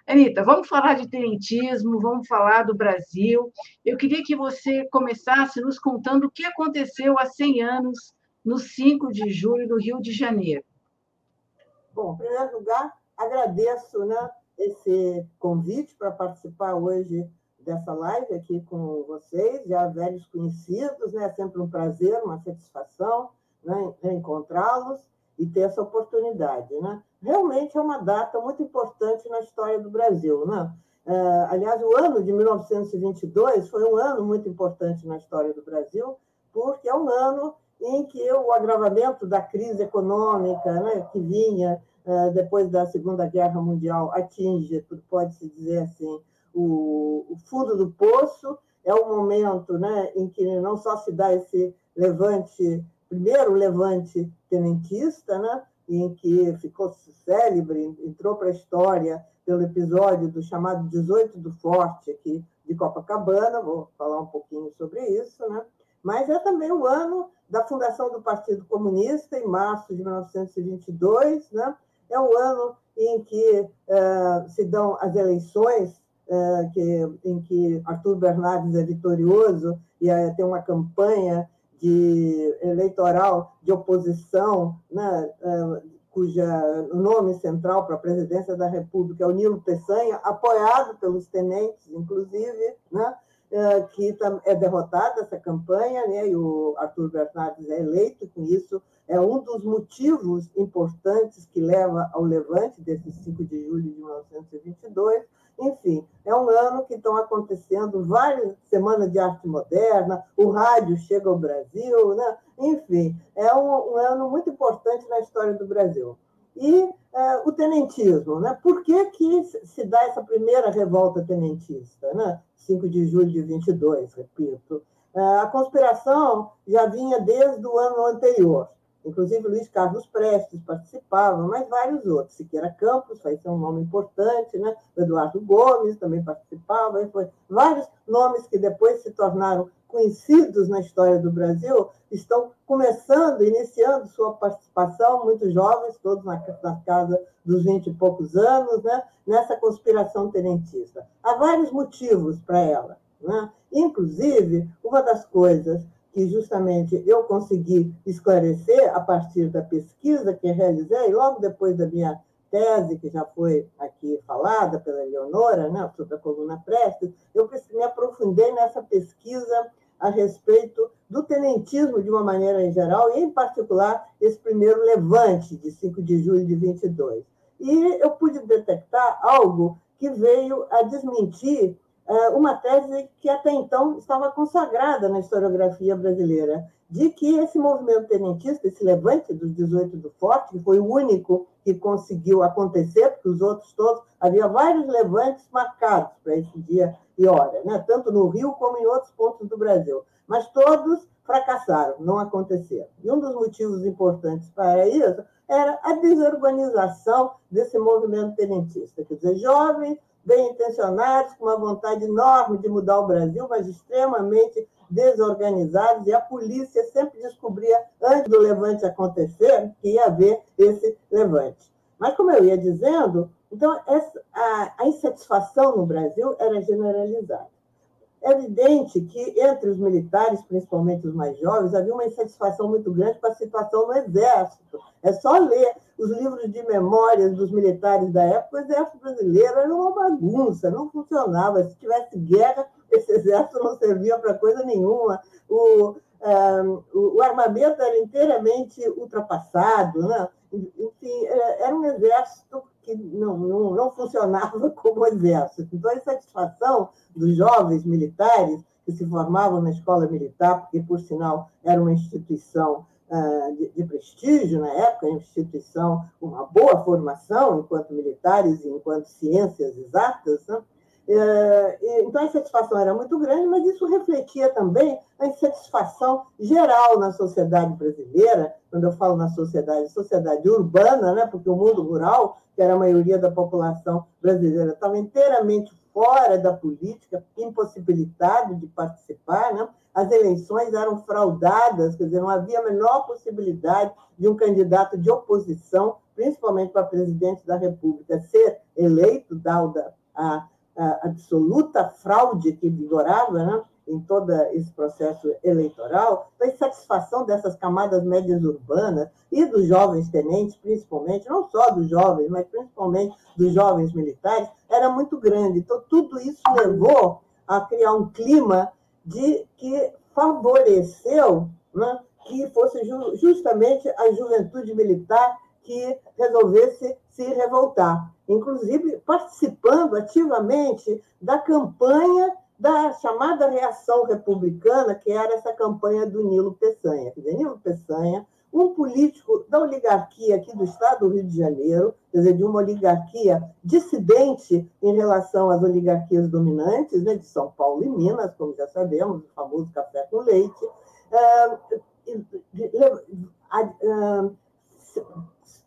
[0.07, 3.53] Anitta, vamos falar de tenentismo, vamos falar do Brasil.
[3.85, 8.15] Eu queria que você começasse nos contando o que aconteceu há 100 anos,
[8.45, 10.65] no 5 de julho, no Rio de Janeiro.
[11.95, 17.29] Bom, em primeiro lugar, agradeço né, esse convite para participar hoje
[17.61, 21.27] dessa live aqui com vocês, já velhos conhecidos, né?
[21.27, 23.31] É sempre um prazer, uma satisfação
[23.63, 23.95] né?
[24.05, 25.01] encontrá-los
[25.39, 27.03] e ter essa oportunidade, né?
[27.23, 30.73] Realmente é uma data muito importante na história do Brasil, né?
[31.05, 36.17] É, aliás, o ano de 1922 foi um ano muito importante na história do Brasil,
[36.53, 42.33] porque é um ano em que o agravamento da crise econômica né, que vinha uh,
[42.33, 46.21] depois da Segunda Guerra Mundial atinge, pode-se dizer assim,
[46.55, 48.59] o, fundo do poço.
[48.85, 55.39] É o momento né, em que não só se dá esse levante, primeiro levante tenentista,
[55.39, 56.93] né, em que ficou
[57.25, 63.61] célebre, entrou para a história pelo episódio do chamado 18 do Forte aqui de Copacabana,
[63.61, 65.65] vou falar um pouquinho sobre isso, né?
[66.03, 71.75] mas é também o ano da fundação do Partido Comunista, em março de 1922, né?
[72.11, 78.17] é o ano em que uh, se dão as eleições, uh, que, em que Arthur
[78.17, 81.49] Bernardes é vitorioso e uh, tem uma campanha
[81.83, 85.31] de eleitoral de oposição, né,
[86.11, 86.47] cuja
[86.95, 92.77] nome central para a presidência da República é o Nilo Peçanha, apoiado pelos tenentes, inclusive,
[92.91, 93.17] né,
[93.95, 99.21] que é derrotada essa campanha, né, e o Arthur Bernardes é eleito, com isso é
[99.21, 105.25] um dos motivos importantes que leva ao levante desse 5 de julho de 1922,
[105.59, 111.29] enfim, é um ano que estão acontecendo várias semanas de arte moderna, o rádio chega
[111.29, 112.37] ao Brasil, né?
[112.59, 116.17] enfim, é um, um ano muito importante na história do Brasil.
[116.57, 118.59] E é, o tenentismo, né?
[118.63, 122.41] por que, que se dá essa primeira revolta tenentista, né?
[122.57, 124.83] 5 de julho de 22, repito?
[125.15, 128.69] É, a conspiração já vinha desde o ano anterior.
[129.05, 132.37] Inclusive, Luiz Carlos Prestes participava, mas vários outros.
[132.37, 134.75] Siqueira Campos, vai ser um nome importante, né?
[134.97, 137.11] Eduardo Gomes também participava.
[137.49, 144.33] Vários nomes que depois se tornaram conhecidos na história do Brasil estão começando, iniciando sua
[144.33, 149.03] participação, muito jovens, todos na, na casa dos vinte e poucos anos, né?
[149.27, 151.07] nessa conspiração tenentista.
[151.23, 152.97] Há vários motivos para ela.
[153.21, 153.51] Né?
[153.71, 161.13] Inclusive, uma das coisas que justamente eu consegui esclarecer a partir da pesquisa que realizei
[161.13, 162.21] logo depois da minha
[162.51, 167.83] tese, que já foi aqui falada pela Leonora, né, sobre a coluna Prestes, eu me
[167.83, 174.07] aprofundei nessa pesquisa a respeito do tenentismo de uma maneira em geral, e em particular
[174.21, 177.25] esse primeiro levante de 5 de julho de 22.
[177.61, 181.79] E eu pude detectar algo que veio a desmentir
[182.31, 188.69] uma tese que até então estava consagrada na historiografia brasileira, de que esse movimento tenentista,
[188.69, 193.41] esse levante dos 18 do Forte, que foi o único que conseguiu acontecer, porque os
[193.41, 197.83] outros todos, havia vários levantes marcados para esse dia e hora, né?
[197.87, 202.89] tanto no Rio como em outros pontos do Brasil, mas todos fracassaram, não aconteceram.
[203.03, 209.37] E um dos motivos importantes para isso era a desorganização desse movimento tenentista, quer dizer,
[209.37, 216.13] jovens bem intencionados, com uma vontade enorme de mudar o Brasil, mas extremamente desorganizados, e
[216.13, 221.73] a polícia sempre descobria, antes do levante acontecer, que ia haver esse levante.
[221.99, 227.49] Mas, como eu ia dizendo, então essa, a, a insatisfação no Brasil era generalizada.
[228.23, 233.19] É evidente que entre os militares, principalmente os mais jovens, havia uma insatisfação muito grande
[233.19, 234.79] com a situação no Exército.
[235.03, 239.75] É só ler os livros de memórias dos militares da época, o Exército brasileiro era
[239.75, 241.65] uma bagunça, não funcionava.
[241.65, 245.21] Se tivesse guerra, esse Exército não servia para coisa nenhuma.
[245.49, 245.97] O,
[246.95, 250.07] o, armamento era inteiramente ultrapassado.
[250.07, 250.29] Né?
[250.53, 255.75] Enfim, é, era um exército que não, não, não funcionava como exército.
[255.75, 261.49] Então, a insatisfação dos jovens militares que se formavam na escola militar, porque, por sinal,
[261.65, 267.93] era uma instituição uh, de, de, prestígio na época, uma instituição uma boa formação enquanto
[267.93, 270.61] militares e enquanto ciências exatas, né?
[271.09, 277.13] Uh, então a insatisfação era muito grande, mas isso refletia também a insatisfação geral na
[277.13, 281.27] sociedade brasileira, quando eu falo na sociedade, sociedade urbana, né?
[281.27, 286.53] porque o mundo rural, que era a maioria da população brasileira, estava inteiramente fora da
[286.53, 289.69] política, impossibilitado de participar, né?
[289.95, 295.11] as eleições eram fraudadas, quer dizer, não havia a menor possibilidade de um candidato de
[295.11, 299.39] oposição, principalmente para presidente da República, ser eleito,
[300.15, 303.63] a, a absoluta fraude que vigorava né?
[303.87, 310.57] em todo esse processo eleitoral, a insatisfação dessas camadas médias urbanas e dos jovens tenentes,
[310.57, 315.59] principalmente, não só dos jovens, mas principalmente dos jovens militares, era muito grande.
[315.59, 318.73] Então, tudo isso levou a criar um clima
[319.05, 328.13] de que favoreceu né, que fosse ju justamente a juventude militar que resolvesse se revoltar,
[328.29, 336.55] inclusive participando ativamente da campanha da chamada reação republicana, que era essa campanha do Nilo
[336.55, 337.11] Peçanha.
[337.11, 341.95] Quer dizer, Nilo Peçanha, um político da oligarquia aqui do estado do Rio de Janeiro,
[342.13, 347.83] quer dizer, de uma oligarquia dissidente em relação às oligarquias dominantes, né, de São Paulo
[347.83, 350.69] e Minas, como já sabemos, o famoso café com leite,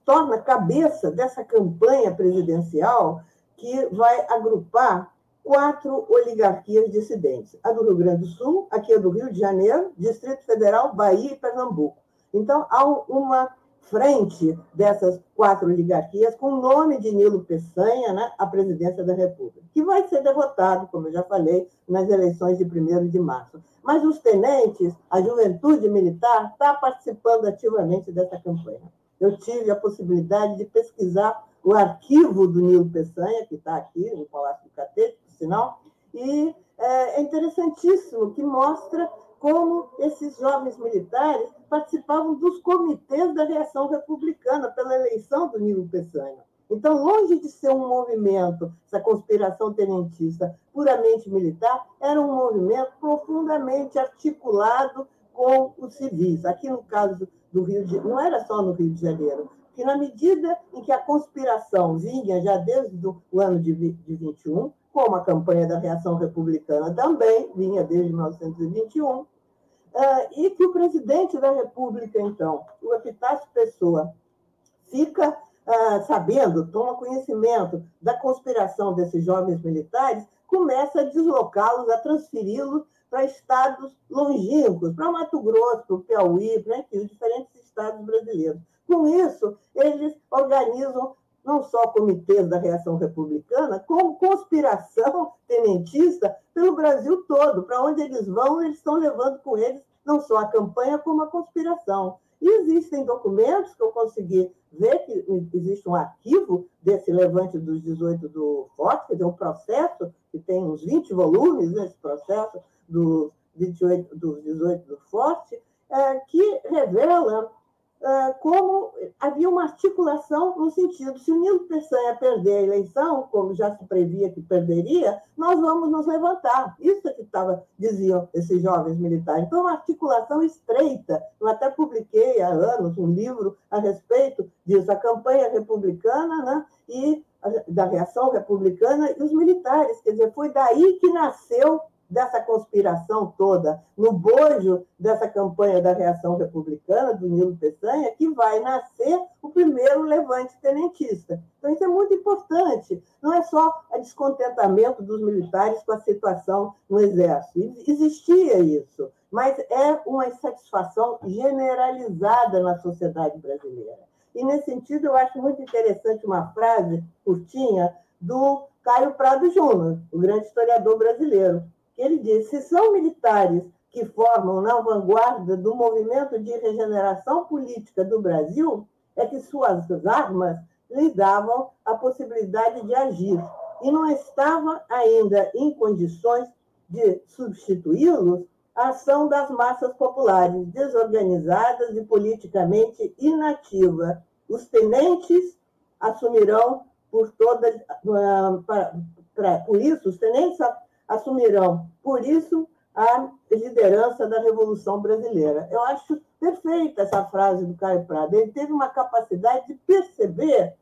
[0.06, 3.22] torna cabeça dessa campanha presidencial
[3.58, 5.12] que vai agrupar
[5.44, 9.92] quatro oligarquias dissidentes: a do Rio Grande do Sul, aqui é do Rio de Janeiro,
[9.98, 11.98] Distrito Federal, Bahia e Pernambuco.
[12.34, 13.50] Então, há uma
[13.82, 19.62] frente dessas quatro oligarquias com o nome de Nilo Peçanha né, à presidência da República,
[19.72, 23.62] que vai ser derrotado, como eu já falei, nas eleições de 1 de março.
[23.84, 28.92] Mas os tenentes, a juventude militar, está participando ativamente dessa campanha.
[29.20, 34.26] Eu tive a possibilidade de pesquisar o arquivo do Nilo Peçanha, que está aqui no
[34.26, 35.82] Palácio do Catete, por sinal,
[36.14, 43.88] e é, é interessantíssimo que mostra como esses jovens militares participavam dos comitês da reação
[43.88, 46.44] republicana pela eleição do Nilo Peçanha.
[46.70, 54.00] Então, longe de ser um movimento, essa conspiração tenentista puramente militar, era um movimento profundamente
[54.00, 56.44] articulado com os civis.
[56.46, 59.98] Aqui no caso do Rio de não era só no Rio de Janeiro, que na
[59.98, 65.24] medida em que a conspiração vinha já desde o ano de, de 21, como a
[65.24, 69.26] campanha da reação republicana também vinha desde 1921,
[69.96, 74.14] Uh, e que o presidente da República, então, o Epitácio Pessoa,
[74.92, 82.84] fica uh, sabendo, toma conhecimento da conspiração desses jovens militares, começa a deslocá-los, a transferi-los
[83.16, 88.60] para estados longínquos, para Mato Grosso, para o Piauí, para os diferentes estados brasileiros.
[88.86, 97.24] Com isso, eles organizam não só comitês da reação republicana, como conspiração tenentista pelo Brasil
[97.26, 97.64] todo.
[97.64, 101.28] Para onde eles vão, eles estão levando com eles não só a campanha, como a
[101.28, 102.18] conspiração.
[102.42, 108.28] E existem documentos que eu consegui ver que existe um arquivo desse levante dos 18
[108.28, 114.16] do Forte, quer dizer, um processo que tem uns 20 volumes nesse processo dos 28,
[114.16, 117.52] dos 18 do Forte, é, que revela
[118.06, 123.56] é, como havia uma articulação no sentido, se o Nilo Peçanha perder a eleição, como
[123.56, 126.76] já se previa que perderia, nós vamos nos levantar.
[126.80, 129.46] Isso é que tava, diziam esses jovens militares.
[129.46, 131.24] Então, uma articulação estreita.
[131.42, 137.26] Eu até publiquei há anos um livro a respeito disso, a campanha republicana né, e
[137.68, 140.00] da reação republicana e os militares.
[140.02, 146.38] Quer dizer, foi daí que nasceu dessa conspiração toda, no bojo dessa campanha da reação
[146.38, 151.42] republicana, do Nilo Peçanha, que vai nascer o primeiro levante tenentista.
[151.58, 153.04] Então, isso é muito importante.
[153.22, 157.74] Não é só o descontentamento dos militares com a situação no Exército.
[157.88, 164.00] Existia isso, mas é uma insatisfação generalizada na sociedade brasileira.
[164.34, 170.20] E, nesse sentido, eu acho muito interessante uma frase curtinha do Caio Prado Júnior, o
[170.20, 171.64] grande historiador brasileiro,
[171.98, 178.22] ele diz: se são militares que formam na vanguarda do movimento de regeneração política do
[178.22, 180.58] Brasil, é que suas armas
[180.92, 183.40] lhe davam a possibilidade de agir
[183.82, 186.48] e não estava ainda em condições
[186.90, 188.44] de substituí-los
[188.76, 194.22] a ação das massas populares, desorganizadas e politicamente inativa.
[194.50, 195.58] Os tenentes
[196.00, 200.60] assumirão por todas, ah, por isso, os tenentes
[201.08, 205.68] assumirão, por isso, a liderança da Revolução Brasileira.
[205.72, 208.36] Eu acho perfeita essa frase do Caio Prado.
[208.36, 210.74] Ele teve uma capacidade de perceber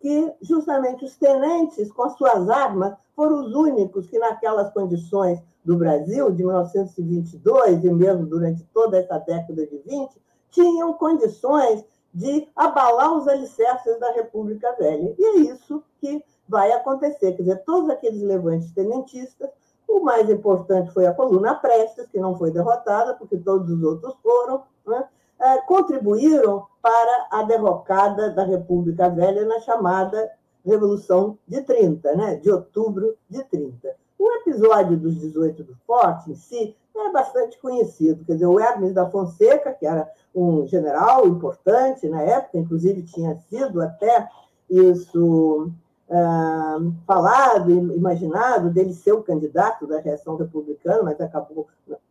[0.00, 5.76] que justamente os tenentes, com as suas armas, foram os únicos que, naquelas condições do
[5.76, 10.10] Brasil, de 1922, e mesmo durante toda essa década de 20,
[10.50, 15.14] tinham condições de abalar os alicerces da República Velha.
[15.18, 17.32] E é isso que vai acontecer.
[17.32, 19.48] Quer dizer, todos aqueles levantes tenentistas
[19.90, 24.14] o mais importante foi a coluna Prestes, que não foi derrotada, porque todos os outros
[24.22, 25.08] foram, né?
[25.40, 30.30] é, contribuíram para a derrocada da República Velha na chamada
[30.64, 32.36] Revolução de 30, né?
[32.36, 33.96] de outubro de 30.
[34.20, 38.22] O episódio dos 18 do Forte, em si, é bastante conhecido.
[38.26, 43.34] Quer dizer, o Hermes da Fonseca, que era um general importante na época, inclusive tinha
[43.48, 44.28] sido até
[44.68, 45.72] isso
[46.10, 51.66] uh, falado, imaginado dele ser o candidato da reação republicana, mas acabou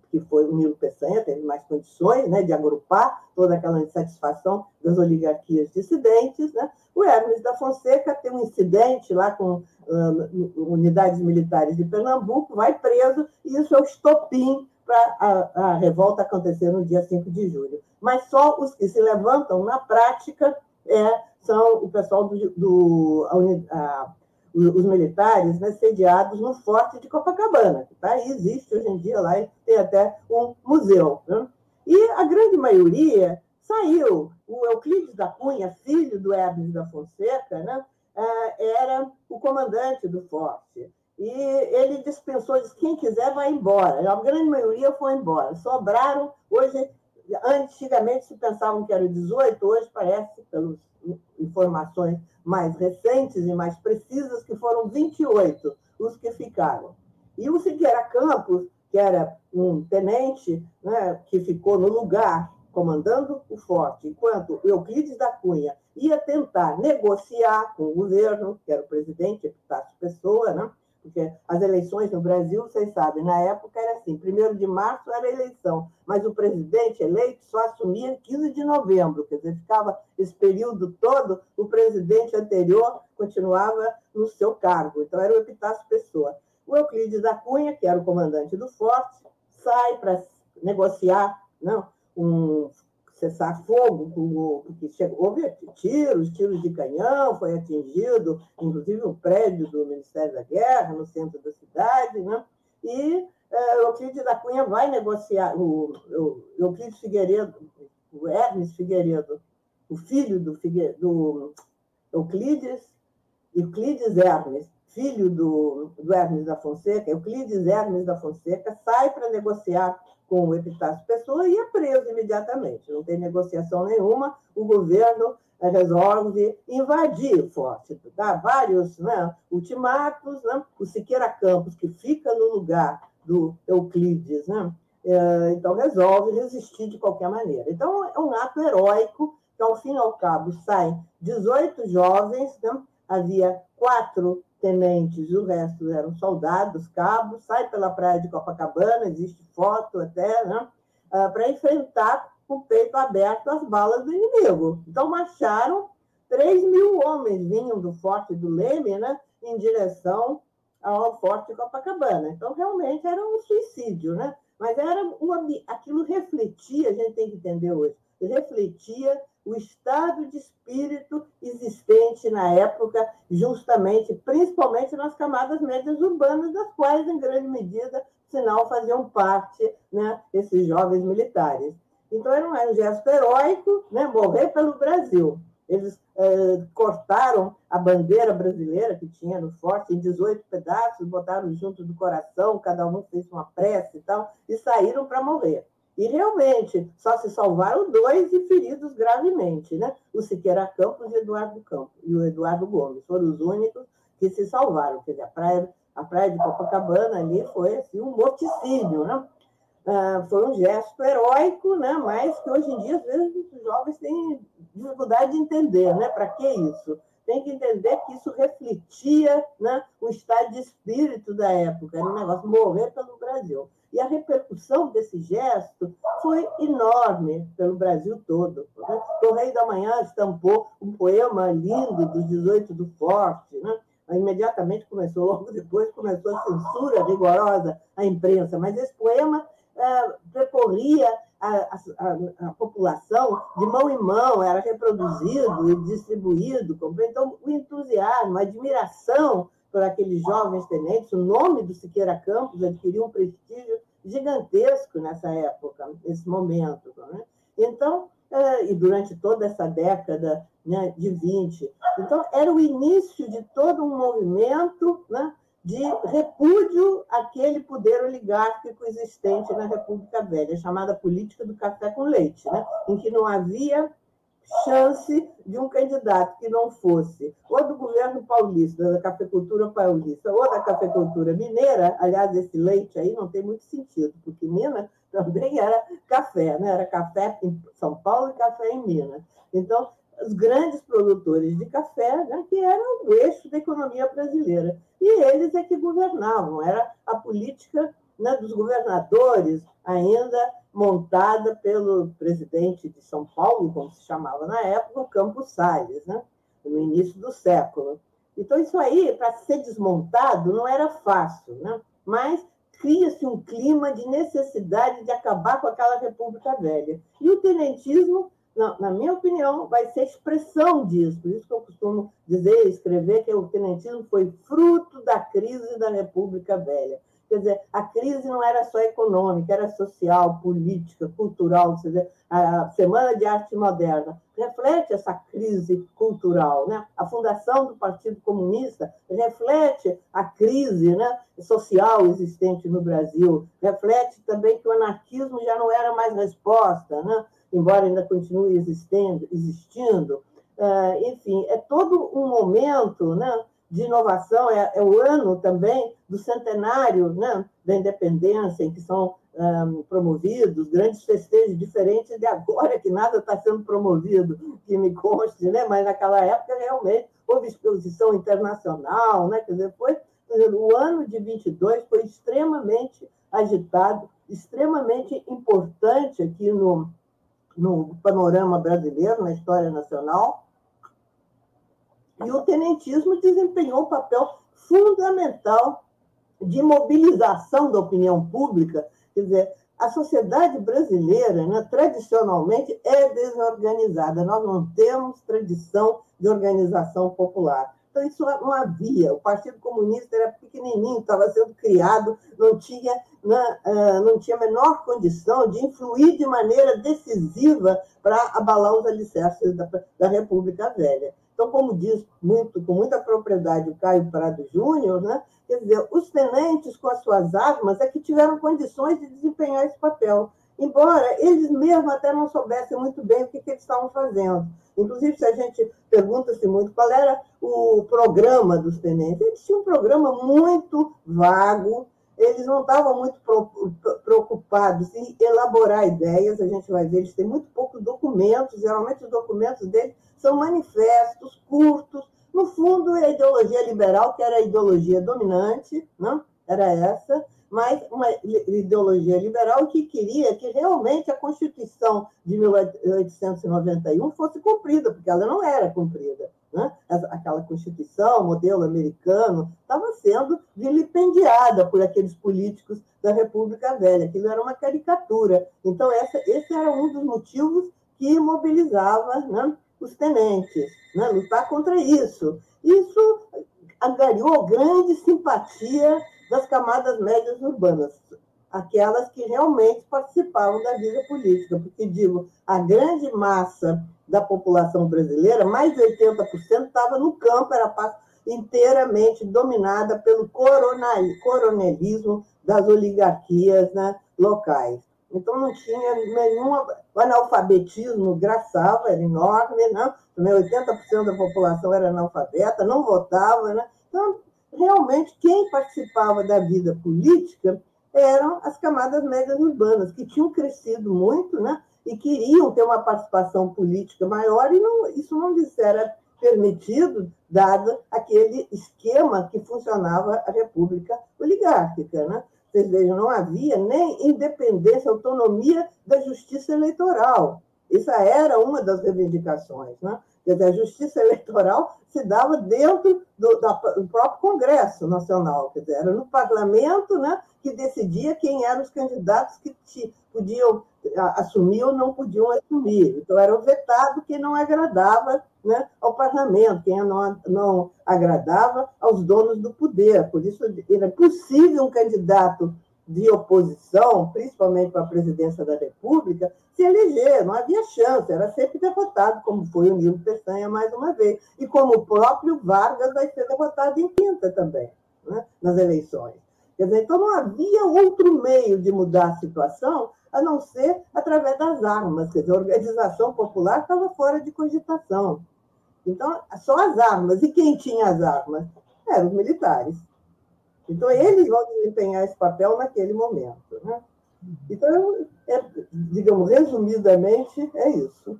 [0.10, 4.98] que foi o Nilo Peçanha, teve mais condições né, de agrupar toda aquela insatisfação das
[4.98, 6.54] oligarquias dissidentes.
[6.54, 6.70] Né?
[6.96, 9.64] O Hermes da Fonseca tem um incidente lá com
[10.56, 16.24] unidades militares de Pernambuco, vai preso, e isso é o estopim para a, a, revolta
[16.24, 17.82] acontecer no dia 5 de julho.
[18.02, 23.28] Mas só os que se levantam na prática é, são o pessoal do, do
[23.70, 24.12] a,
[24.68, 29.40] os militares né, sediados no Forte de Copacabana, que tá existe hoje em dia lá,
[29.40, 31.22] e tem até um museu.
[31.28, 31.48] Né?
[31.88, 34.32] E a grande maioria saiu.
[34.48, 37.86] O Euclides da Cunha, filho do Hermes da Fonseca, né,
[38.16, 40.92] é, era o comandante do Forte.
[41.18, 44.10] E ele dispensou, disse, quem quiser vai embora.
[44.10, 45.54] A grande maioria foi embora.
[45.56, 46.90] Sobraram, hoje,
[47.44, 50.78] antigamente se pensavam que eram 18, hoje parece, pelas
[51.40, 56.96] informações mais recentes e mais precisas, que foram 28 os que ficaram.
[57.38, 63.58] E o Siqueira Campos, que era um tenente né, que ficou no lugar comandando o
[63.58, 69.48] forte, enquanto Euclides da Cunha ia tentar negociar com o governo, que era o presidente
[69.48, 74.56] Epitácio Pessoa, né, porque as eleições no Brasil, vocês sabem, na época era assim, primeiro
[74.56, 79.56] de março era eleição, mas o presidente eleito só assumia 15 de novembro, quer dizer,
[79.56, 85.86] ficava esse período todo, o presidente anterior continuava no seu cargo, então era o Epitácio
[85.88, 86.36] Pessoa.
[86.68, 89.18] O Euclides da Cunha, que era o comandante do forte,
[89.50, 90.22] sai para
[90.62, 92.70] negociar não, um
[93.20, 99.86] cessar fogo, porque chegou, houve tiros, tiros de canhão, foi atingido, inclusive, o prédio do
[99.86, 102.46] Ministério da Guerra, no centro da cidade, né?
[102.84, 107.54] e é, Euclides da Cunha vai negociar, o, o Euclides Figueiredo,
[108.14, 109.42] o Hermes Figueiredo,
[109.90, 111.54] o filho do, Figue, do
[112.14, 112.88] Euclides,
[113.54, 120.00] Euclides Hermes, filho do, do Hermes da Fonseca, Euclides Hermes da Fonseca, sai para negociar
[120.30, 122.92] com o Epitácio Pessoa e é preso imediatamente.
[122.92, 130.42] Não tem negociação nenhuma, o governo resolve invadir o forte, dá vários né, ultimatos.
[130.44, 130.64] Né?
[130.80, 134.72] O Siqueira Campos, que fica no lugar do Euclides, né?
[135.06, 137.70] Eh, então resolve resistir de qualquer maneira.
[137.70, 142.82] Então é um ato heróico que, ao fim e ao cabo, saem 18 jovens, né?
[143.08, 150.00] havia quatro tenentes, o resto eram soldados, cabos, sai pela praia de Copacabana, existe foto
[150.00, 150.68] até, né?
[151.12, 154.84] Ah, para enfrentar com o peito aberto as balas do inimigo.
[154.88, 155.90] Então, marcharam
[156.30, 159.20] 3 mil homens, vinham do Forte do Leme, né?
[159.42, 160.42] em direção
[160.82, 162.30] ao Forte Copacabana.
[162.30, 164.36] Então, realmente era um suicídio, né?
[164.58, 170.38] Mas era uma, aquilo refletia, a gente tem que entender hoje, refletia o estado de
[170.38, 178.06] espírito existente na época, justamente, principalmente nas camadas médias urbanas, das quais, em grande medida,
[178.30, 181.74] sinal faziam parte né, esses jovens militares.
[182.12, 185.40] Então, era um, gesto heróico né, morrer pelo Brasil.
[185.68, 191.86] Eles eh, cortaram a bandeira brasileira que tinha no forte em 18 pedaços, botaram junto
[191.86, 195.64] do coração, cada um fez uma prece e tal, e saíram para morrer.
[196.00, 199.94] E realmente, só se salvaram dois e feridos gravemente, né?
[200.14, 203.04] O Siqueira Campos e Eduardo Campos, e o Eduardo Gomes.
[203.04, 203.86] Foram os únicos
[204.18, 205.04] que se salvaram.
[205.04, 209.28] Quer dizer, a praia, a praia de Copacabana ali foi assim, um morticínio, né?
[209.86, 211.92] Ah, foi um gesto heróico, né?
[211.92, 214.40] mas que hoje em dia, às vezes, os jovens têm
[214.74, 216.08] dificuldade de entender, né?
[216.08, 216.98] Para que isso?
[217.26, 222.14] Tem que entender que isso refletia né, o estado de espírito da época, era um
[222.14, 223.70] negócio morrer pelo Brasil.
[223.92, 228.68] E a repercussão desse gesto foi enorme pelo Brasil todo.
[228.78, 229.02] Né?
[229.20, 233.80] Correio da Manhã estampou um poema lindo dos 18 do Forte, né?
[234.12, 241.08] imediatamente começou, logo depois começou a censura rigorosa à imprensa, mas esse poema é, percorria
[241.40, 246.78] a, a, a, população de mão em mão, era reproduzido e distribuído.
[247.02, 251.12] Então, o entusiasmo, a admiração por aqueles jovens tenentes.
[251.12, 256.94] O nome do Siqueira Campos adquiriu um prestígio gigantesco nessa época, nesse momento.
[256.98, 257.24] Né?
[257.58, 261.72] Então, é, e durante toda essa década né, de 20.
[261.98, 269.52] Então, era o início de todo um movimento né, de repúdio àquele poder oligárquico existente
[269.54, 273.92] na República Velha, chamada política do café com leite, né, em que não havia
[274.64, 280.50] chance de um candidato que não fosse ou do governo paulista, da cafeicultura paulista, ou
[280.50, 285.84] da cafeicultura mineira, aliás, esse leite aí não tem muito sentido, porque Minas também era
[286.08, 286.72] café, né?
[286.72, 289.22] era café em São Paulo e café em Minas.
[289.54, 289.90] Então,
[290.22, 294.78] os grandes produtores de café, né, que eram o eixo da economia brasileira.
[295.00, 302.90] E eles é que governavam, era a política né, dos governadores, ainda montada pelo presidente
[302.90, 306.22] de São Paulo, como se chamava na época, o Campos Salles, né?
[306.64, 308.00] no início do século.
[308.38, 311.82] Então, isso aí, para ser desmontado, não era fácil, né?
[312.06, 312.46] mas
[312.80, 317.02] cria-se um clima de necessidade de acabar com aquela República Velha.
[317.20, 321.20] E o tenentismo, na minha opinião, vai ser expressão disso.
[321.22, 325.78] Por isso que eu costumo dizer e escrever que o tenentismo foi fruto da crise
[325.78, 327.02] da República Velha.
[327.30, 331.80] Quer dizer, a crise não era só econômica, era social, política, cultural.
[331.80, 336.68] Quer dizer, a Semana de Arte Moderna reflete essa crise cultural.
[336.68, 336.84] Né?
[336.98, 344.58] A fundação do Partido Comunista reflete a crise né, social existente no Brasil, reflete também
[344.58, 347.26] que o anarquismo já não era mais resposta, né?
[347.54, 349.28] embora ainda continue existindo.
[349.32, 350.24] existindo.
[350.58, 356.18] Uh, enfim, é todo um momento né, de inovação, é, é, o ano também do
[356.18, 362.90] centenário né, da independência, em que são um, promovidos grandes festejos diferentes de agora, que
[362.90, 365.66] nada está sendo promovido, que me conste, né?
[365.68, 369.40] mas naquela época realmente houve exposição internacional, né?
[369.42, 369.96] quer dizer, foi,
[370.30, 376.90] dizer, o ano de 22 foi extremamente agitado, extremamente importante aqui no,
[377.56, 380.49] no panorama brasileiro, na história nacional,
[382.26, 385.84] e o tenentismo desempenhou um papel fundamental
[386.42, 388.88] de mobilização da opinião pública.
[389.14, 394.24] Quer dizer, a sociedade brasileira, né, tradicionalmente, é desorganizada.
[394.24, 397.74] Nós não temos tradição de organização popular.
[397.90, 399.14] Então, isso não havia.
[399.14, 404.40] O Partido Comunista era pequenininho, estava sendo criado, não tinha, né, eh, não tinha a
[404.40, 411.14] menor condição de influir de maneira decisiva para abalar os alicerces da, da República Velha.
[411.40, 415.24] Então, como diz muito, com muita propriedade o Caio Prado Júnior, né?
[415.48, 419.80] quer dizer, os tenentes com as suas armas é que tiveram condições de desempenhar esse
[419.80, 424.48] papel, embora eles mesmos até não soubessem muito bem o que, que eles estavam fazendo.
[424.78, 429.64] Inclusive, se a gente pergunta-se muito qual era o programa dos tenentes, eles tinham um
[429.64, 433.18] programa muito vago, eles não estavam muito
[434.04, 439.10] preocupados em elaborar ideias, a gente vai ver, eles têm muito poucos documentos, geralmente os
[439.10, 442.08] documentos deles são manifestos curtos.
[442.34, 446.24] No fundo, é a ideologia liberal, que era a ideologia dominante, não?
[446.48, 454.40] era essa, mas uma ideologia liberal que queria que realmente a Constituição de 1891 fosse
[454.40, 456.30] cumprida, porque ela não era cumprida.
[456.52, 456.72] Né?
[456.90, 464.06] Aquela Constituição, modelo americano, estava sendo vilipendiada por aqueles políticos da República Velha.
[464.06, 465.48] Aquilo era uma caricatura.
[465.64, 471.10] Então, essa, esse era um dos motivos que mobilizava né, os tenentes, né?
[471.10, 472.40] lutar contra isso.
[472.64, 473.20] Isso
[473.82, 477.94] angariou grande simpatia das camadas médias urbanas,
[478.52, 485.46] aquelas que realmente participavam da vida política, porque, digo, a grande massa da população brasileira,
[485.46, 487.74] mais de 80%, estava no campo, era
[488.28, 494.89] inteiramente dominada pelo coronelismo das oligarquias né, locais.
[495.12, 496.66] Então, não tinha nenhuma.
[496.94, 499.94] O analfabetismo graçava, era enorme, né?
[500.18, 503.54] 80% da população era analfabeta, não votava.
[503.54, 503.66] Né?
[503.88, 504.20] Então,
[504.54, 507.62] realmente, quem participava da vida política
[507.94, 511.62] eram as camadas médias urbanas, que tinham crescido muito né?
[511.86, 517.80] e queriam ter uma participação política maior, e não, isso não lhes era permitido, dado
[517.90, 522.06] aquele esquema que funcionava a República Oligárquica.
[522.08, 522.24] Né?
[522.52, 527.42] Vocês vejam, não havia nem independência, autonomia da justiça eleitoral.
[527.70, 529.76] Isso era uma das reivindicações.
[529.82, 530.00] Né?
[530.26, 533.30] Quer dizer, a justiça eleitoral se dava dentro do,
[533.76, 538.70] do próprio Congresso Nacional, quer dizer, era no parlamento né, que decidia quem eram os
[538.70, 539.56] candidatos que
[540.12, 540.64] podiam
[541.16, 542.98] assumir ou não podiam assumir.
[542.98, 549.04] Então, era o vetado que não agradava né, ao parlamento, quem não, não agradava aos
[549.04, 550.10] donos do poder.
[550.10, 552.54] Por isso, era possível um candidato
[552.88, 558.60] de oposição, principalmente para a presidência da República, se eleger, não havia chance, era sempre
[558.60, 563.08] derrotado, como foi o Nilo Peçanha mais uma vez, e como o próprio Vargas vai
[563.12, 564.72] ser derrotado em quinta também,
[565.06, 566.16] né, nas eleições.
[566.58, 571.38] Quer dizer, então não havia outro meio de mudar a situação a não ser através
[571.38, 572.12] das armas.
[572.12, 575.22] Quer dizer, a organização popular estava fora de cogitação.
[575.86, 577.24] Então, só as armas.
[577.24, 578.46] E quem tinha as armas?
[578.88, 579.78] Eram os militares.
[580.68, 583.60] Então, eles vão desempenhar esse papel naquele momento.
[583.64, 583.82] Né?
[584.50, 588.20] Então, é, digamos, resumidamente, é isso.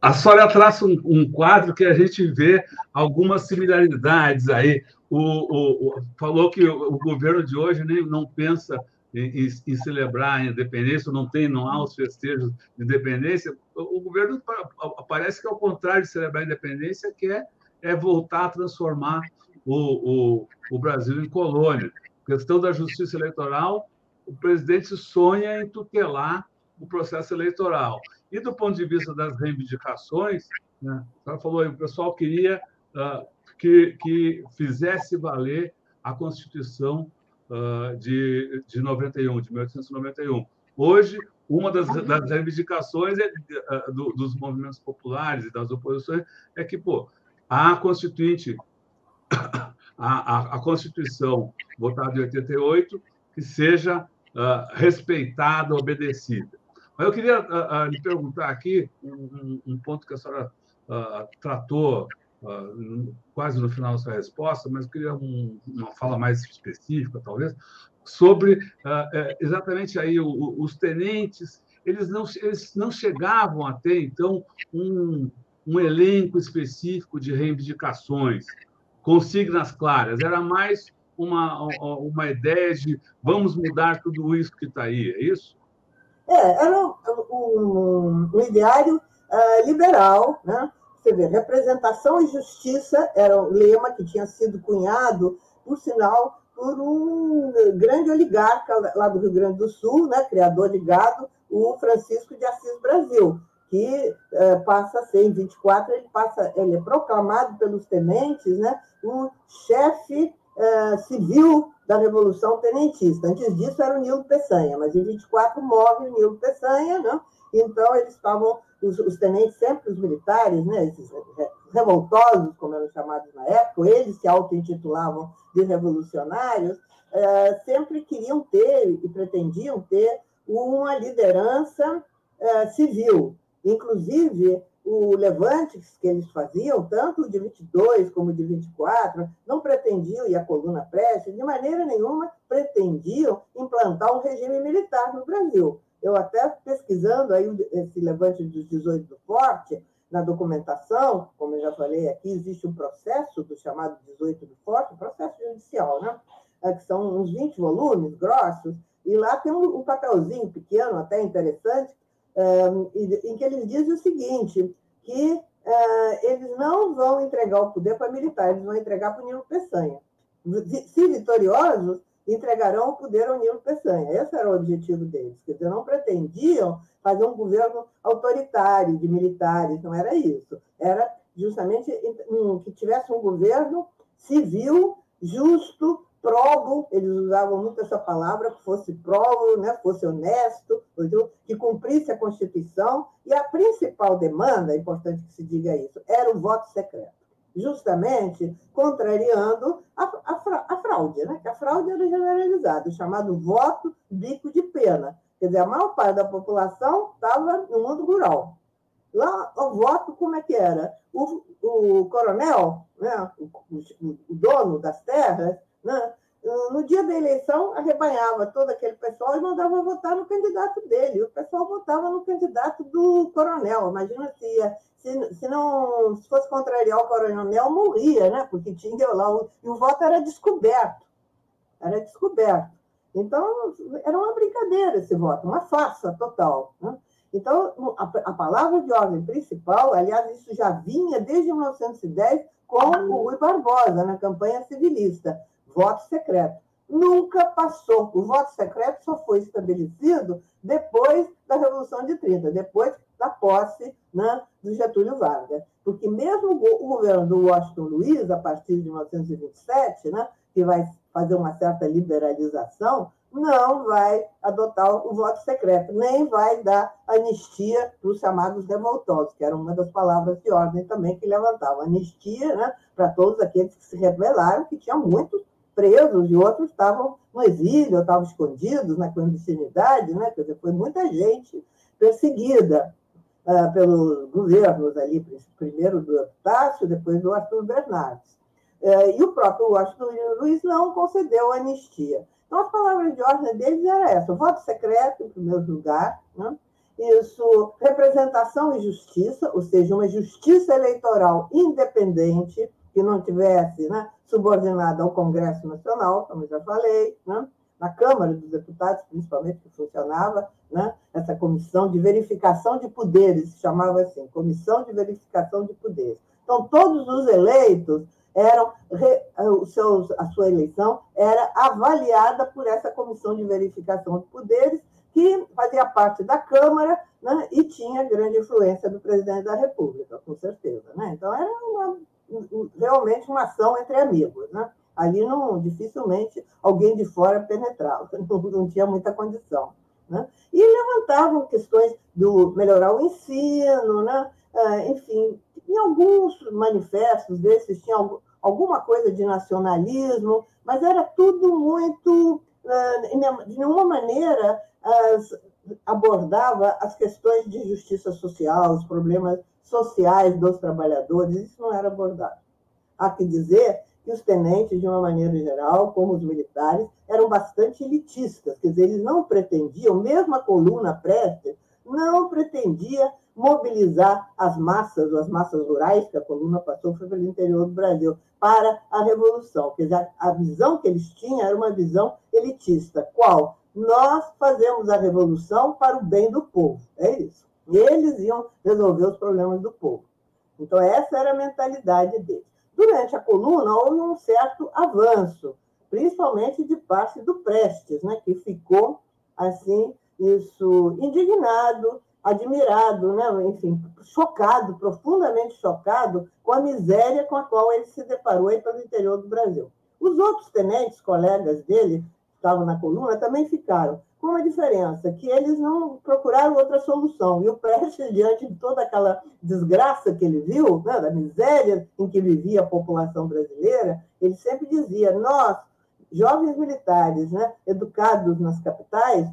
[0.00, 4.84] A Sória traça um, um, quadro que a gente vê algumas similaridades aí.
[5.08, 8.78] o, o, falou que o, o, governo de hoje nem, não pensa
[9.14, 13.56] em, celebrar a independência, não tem, não há os festejos de independência.
[13.74, 14.42] O, governo
[15.08, 17.46] parece que, ao contrário de celebrar a independência, quer
[17.80, 19.20] é voltar a transformar
[19.64, 21.92] o, o, o Brasil em colônia.
[22.26, 23.88] Questão da justiça eleitoral,
[24.26, 26.48] o presidente sonha em tutelar
[26.80, 28.00] o processo eleitoral.
[28.32, 30.48] E do ponto de vista das reivindicações,
[30.80, 32.60] né, ela falou, o pessoal queria
[32.96, 33.26] uh,
[33.58, 35.72] que, que fizesse valer
[36.02, 37.10] a Constituição
[37.50, 40.46] uh, de, de 91, de 1891.
[40.76, 46.24] Hoje, uma das, das reivindicações é, uh, do, dos movimentos populares e das oposições
[46.56, 47.08] é que, pô,
[47.48, 48.56] a Constituinte,
[49.30, 53.00] a, a, a Constituição votada em 88,
[53.34, 56.58] que seja uh, respeitada, obedecida.
[56.96, 57.44] Mas eu queria
[57.90, 60.48] lhe perguntar aqui um, um, ponto que a senhora
[61.40, 62.06] tratou
[63.34, 67.54] quase no final da sua resposta, mas queria um, uma fala mais específica, talvez,
[68.04, 68.58] sobre
[69.12, 75.30] é, exatamente aí os tenentes, eles não, eles não chegavam a ter, então, um,
[75.66, 78.46] um elenco específico de reivindicações,
[79.02, 85.10] consignas claras, era mais uma, uma ideia de vamos mudar tudo isso que está aí,
[85.10, 85.56] é isso?
[86.26, 86.94] É, era um,
[87.30, 90.72] um, um ideário uh, liberal, né?
[91.04, 96.80] Você vê, representação e justiça era o lema que tinha sido cunhado, por sinal, por
[96.80, 100.24] um grande oligarca lá do Rio Grande do Sul, né?
[100.24, 103.38] criador de gado, o Francisco de Assis Brasil,
[103.68, 108.80] que uh, passa a ser, em 24, ele, passa, ele é proclamado pelos tenentes né?
[109.04, 109.28] o
[109.66, 113.28] chefe uh, civil da Revolução Tenentista.
[113.28, 117.20] Antes disso era o Nilo Peçanha, mas em 24 morre o Nilo Peçanha, né?
[117.52, 120.86] então eles estavam, os, os, tenentes, sempre os militares, né?
[120.86, 121.10] esses
[121.72, 126.78] revoltosos, como eram chamados na época, eles se auto-intitulavam de revolucionários,
[127.12, 132.04] é, sempre queriam ter e pretendiam ter uma liderança
[132.38, 133.36] é, civil.
[133.64, 140.36] Inclusive, o levante que eles faziam, tanto de 22 como de 24, não pretendiam, e
[140.36, 145.80] a coluna Preste, de maneira nenhuma pretendiam implantar um regime militar no Brasil.
[146.04, 151.72] Eu até pesquisando aí esse levante dos 18 do Forte, na documentação, como eu já
[151.72, 156.20] falei aqui, existe um processo do chamado 18 do Forte, processo judicial, né?
[156.62, 161.94] É, que são uns 20 volumes grossos, e lá tem um papelzinho pequeno, até interessante,
[163.24, 165.40] em que eles dizem o seguinte, que
[166.22, 169.98] eles não vão entregar o poder para militares, eles vão entregar para o Nilo Peçanha.
[170.86, 174.12] Se vitoriosos, entregarão o poder ao Nilo Peçanha.
[174.12, 175.42] Esse era o objetivo deles.
[175.44, 180.60] Quer dizer, não pretendiam fazer um governo autoritário de militares, não era isso.
[180.80, 181.90] Era justamente
[182.64, 189.58] que tivesse um governo civil, justo, probo, eles usavam muito essa palavra, que fosse probo,
[189.58, 190.82] né, fosse honesto,
[191.44, 196.34] que cumprisse a Constituição, e a principal demanda, é importante que se diga isso, era
[196.34, 197.12] o voto secreto,
[197.54, 201.38] justamente contrariando a, a, a fraude, né?
[201.40, 205.18] que a fraude era generalizada, chamado voto bico de pena.
[205.38, 208.56] Quer dizer, a maior parte da população estava no mundo rural.
[209.12, 210.92] Lá, o voto, como é que era?
[211.12, 216.14] O, o coronel, né, o, o, o dono das terras, né?
[216.70, 221.22] No dia da eleição, arrebanhava todo aquele pessoal e mandava votar no candidato dele.
[221.22, 223.88] O pessoal votava no candidato do coronel.
[223.88, 228.48] Imagina se, se, se não se fosse contrariar o coronel, morria, né?
[228.50, 229.30] Porque tinha lá.
[229.30, 231.04] O, e o voto era descoberto.
[231.78, 232.72] Era descoberto.
[233.14, 236.74] Então, era uma brincadeira esse voto, uma farsa total.
[236.80, 236.96] Né?
[237.32, 243.22] Então, a, a, palavra de ordem principal, aliás, isso já vinha desde 1910 com o
[243.22, 246.63] Rui Barbosa, na campanha civilista voto secreto.
[246.94, 248.08] Nunca passou.
[248.14, 254.42] O voto secreto só foi estabelecido depois da Revolução de 30, depois da posse né,
[254.62, 255.64] do Getúlio Vargas.
[255.84, 261.34] Porque mesmo o governo do Washington Luiz, a partir de 1927, né, que vai fazer
[261.34, 268.20] uma certa liberalização, não vai adotar o voto secreto, nem vai dar anistia para os
[268.20, 271.82] chamados revoltosos, que era uma das palavras de ordem também que levantava.
[271.82, 275.42] Anistia né, para todos aqueles que se rebelaram, que tinham muitos
[275.74, 280.30] presos e outros estavam no exílio, estavam escondidos na clandestinidade, né?
[280.30, 281.64] Quer dizer, foi muita gente
[281.98, 282.94] perseguida
[283.46, 285.24] uh, pelos governos ali,
[285.56, 288.32] primeiro do Epitácio, depois do Arthur Bernardes.
[288.80, 290.10] Uh, e o próprio Washington
[290.40, 292.26] Luiz não concedeu anistia.
[292.46, 296.56] Então, as palavras de ordem deles eram essa: voto secreto, em primeiro lugar, né?
[296.98, 305.02] isso, representação e justiça, ou seja, uma justiça eleitoral independente, que não tivesse né, subordinada
[305.02, 307.46] ao Congresso Nacional, como já falei, né,
[307.78, 313.58] na Câmara dos Deputados, principalmente, que funcionava né, essa comissão de verificação de poderes, se
[313.58, 316.18] chamava assim, Comissão de Verificação de Poderes.
[316.44, 318.72] Então, todos os eleitos eram
[320.16, 324.80] a sua eleição era avaliada por essa comissão de verificação de poderes
[325.12, 330.34] que fazia parte da Câmara né, e tinha grande influência do presidente da República, com
[330.36, 330.90] certeza.
[330.96, 331.12] Né?
[331.14, 331.98] Então, era uma,
[332.78, 334.50] realmente uma ação entre amigos.
[334.50, 334.70] Né?
[334.96, 339.72] Ali, não, dificilmente, alguém de fora penetrava, não, não tinha muita condição.
[340.08, 340.26] Né?
[340.52, 344.30] E levantavam questões do melhorar o ensino, né?
[344.54, 347.96] Ah, enfim, em alguns manifestos desses tinha
[348.40, 354.62] alguma coisa de nacionalismo, mas era tudo muito, ah, de nenhuma maneira,
[355.86, 362.40] abordava as questões de justiça social, os problemas sociais dos trabalhadores, isso não era abordado.
[362.98, 367.82] Há que dizer que os tenentes, de uma maneira geral, como os militares, eram bastante
[367.82, 375.12] elitistas, quer dizer, eles não pretendiam, mesmo a coluna Prestes, não pretendia mobilizar as massas,
[375.14, 379.72] as massas rurais, que a coluna passou foi pelo interior do Brasil, para a revolução.
[379.76, 383.08] Quer dizer, a visão que eles tinham era uma visão elitista.
[383.14, 383.58] Qual?
[383.74, 386.80] nós fazemos a revolução para o bem do povo.
[386.96, 387.44] É isso.
[387.66, 390.04] Eles iam resolver os problemas do povo.
[390.58, 392.44] Então, essa era a mentalidade deles.
[392.76, 395.56] Durante a coluna, houve um certo avanço,
[395.88, 399.00] principalmente de parte do Prestes, né, que ficou,
[399.36, 407.72] assim, isso, indignado, admirado, né, enfim, chocado, profundamente chocado com a miséria com a qual
[407.72, 409.70] ele se deparou aí pelo interior do Brasil.
[410.00, 412.04] Os outros tenentes, colegas dele,
[412.44, 414.02] estavam na coluna também ficaram.
[414.20, 417.42] Com uma diferença, que eles não procuraram outra solução.
[417.42, 422.08] E o Prestes, diante de toda aquela desgraça que ele viu, né, da miséria em
[422.08, 425.58] que vivia a população brasileira, ele sempre dizia: nós,
[426.12, 429.28] jovens militares, né, educados nas capitais,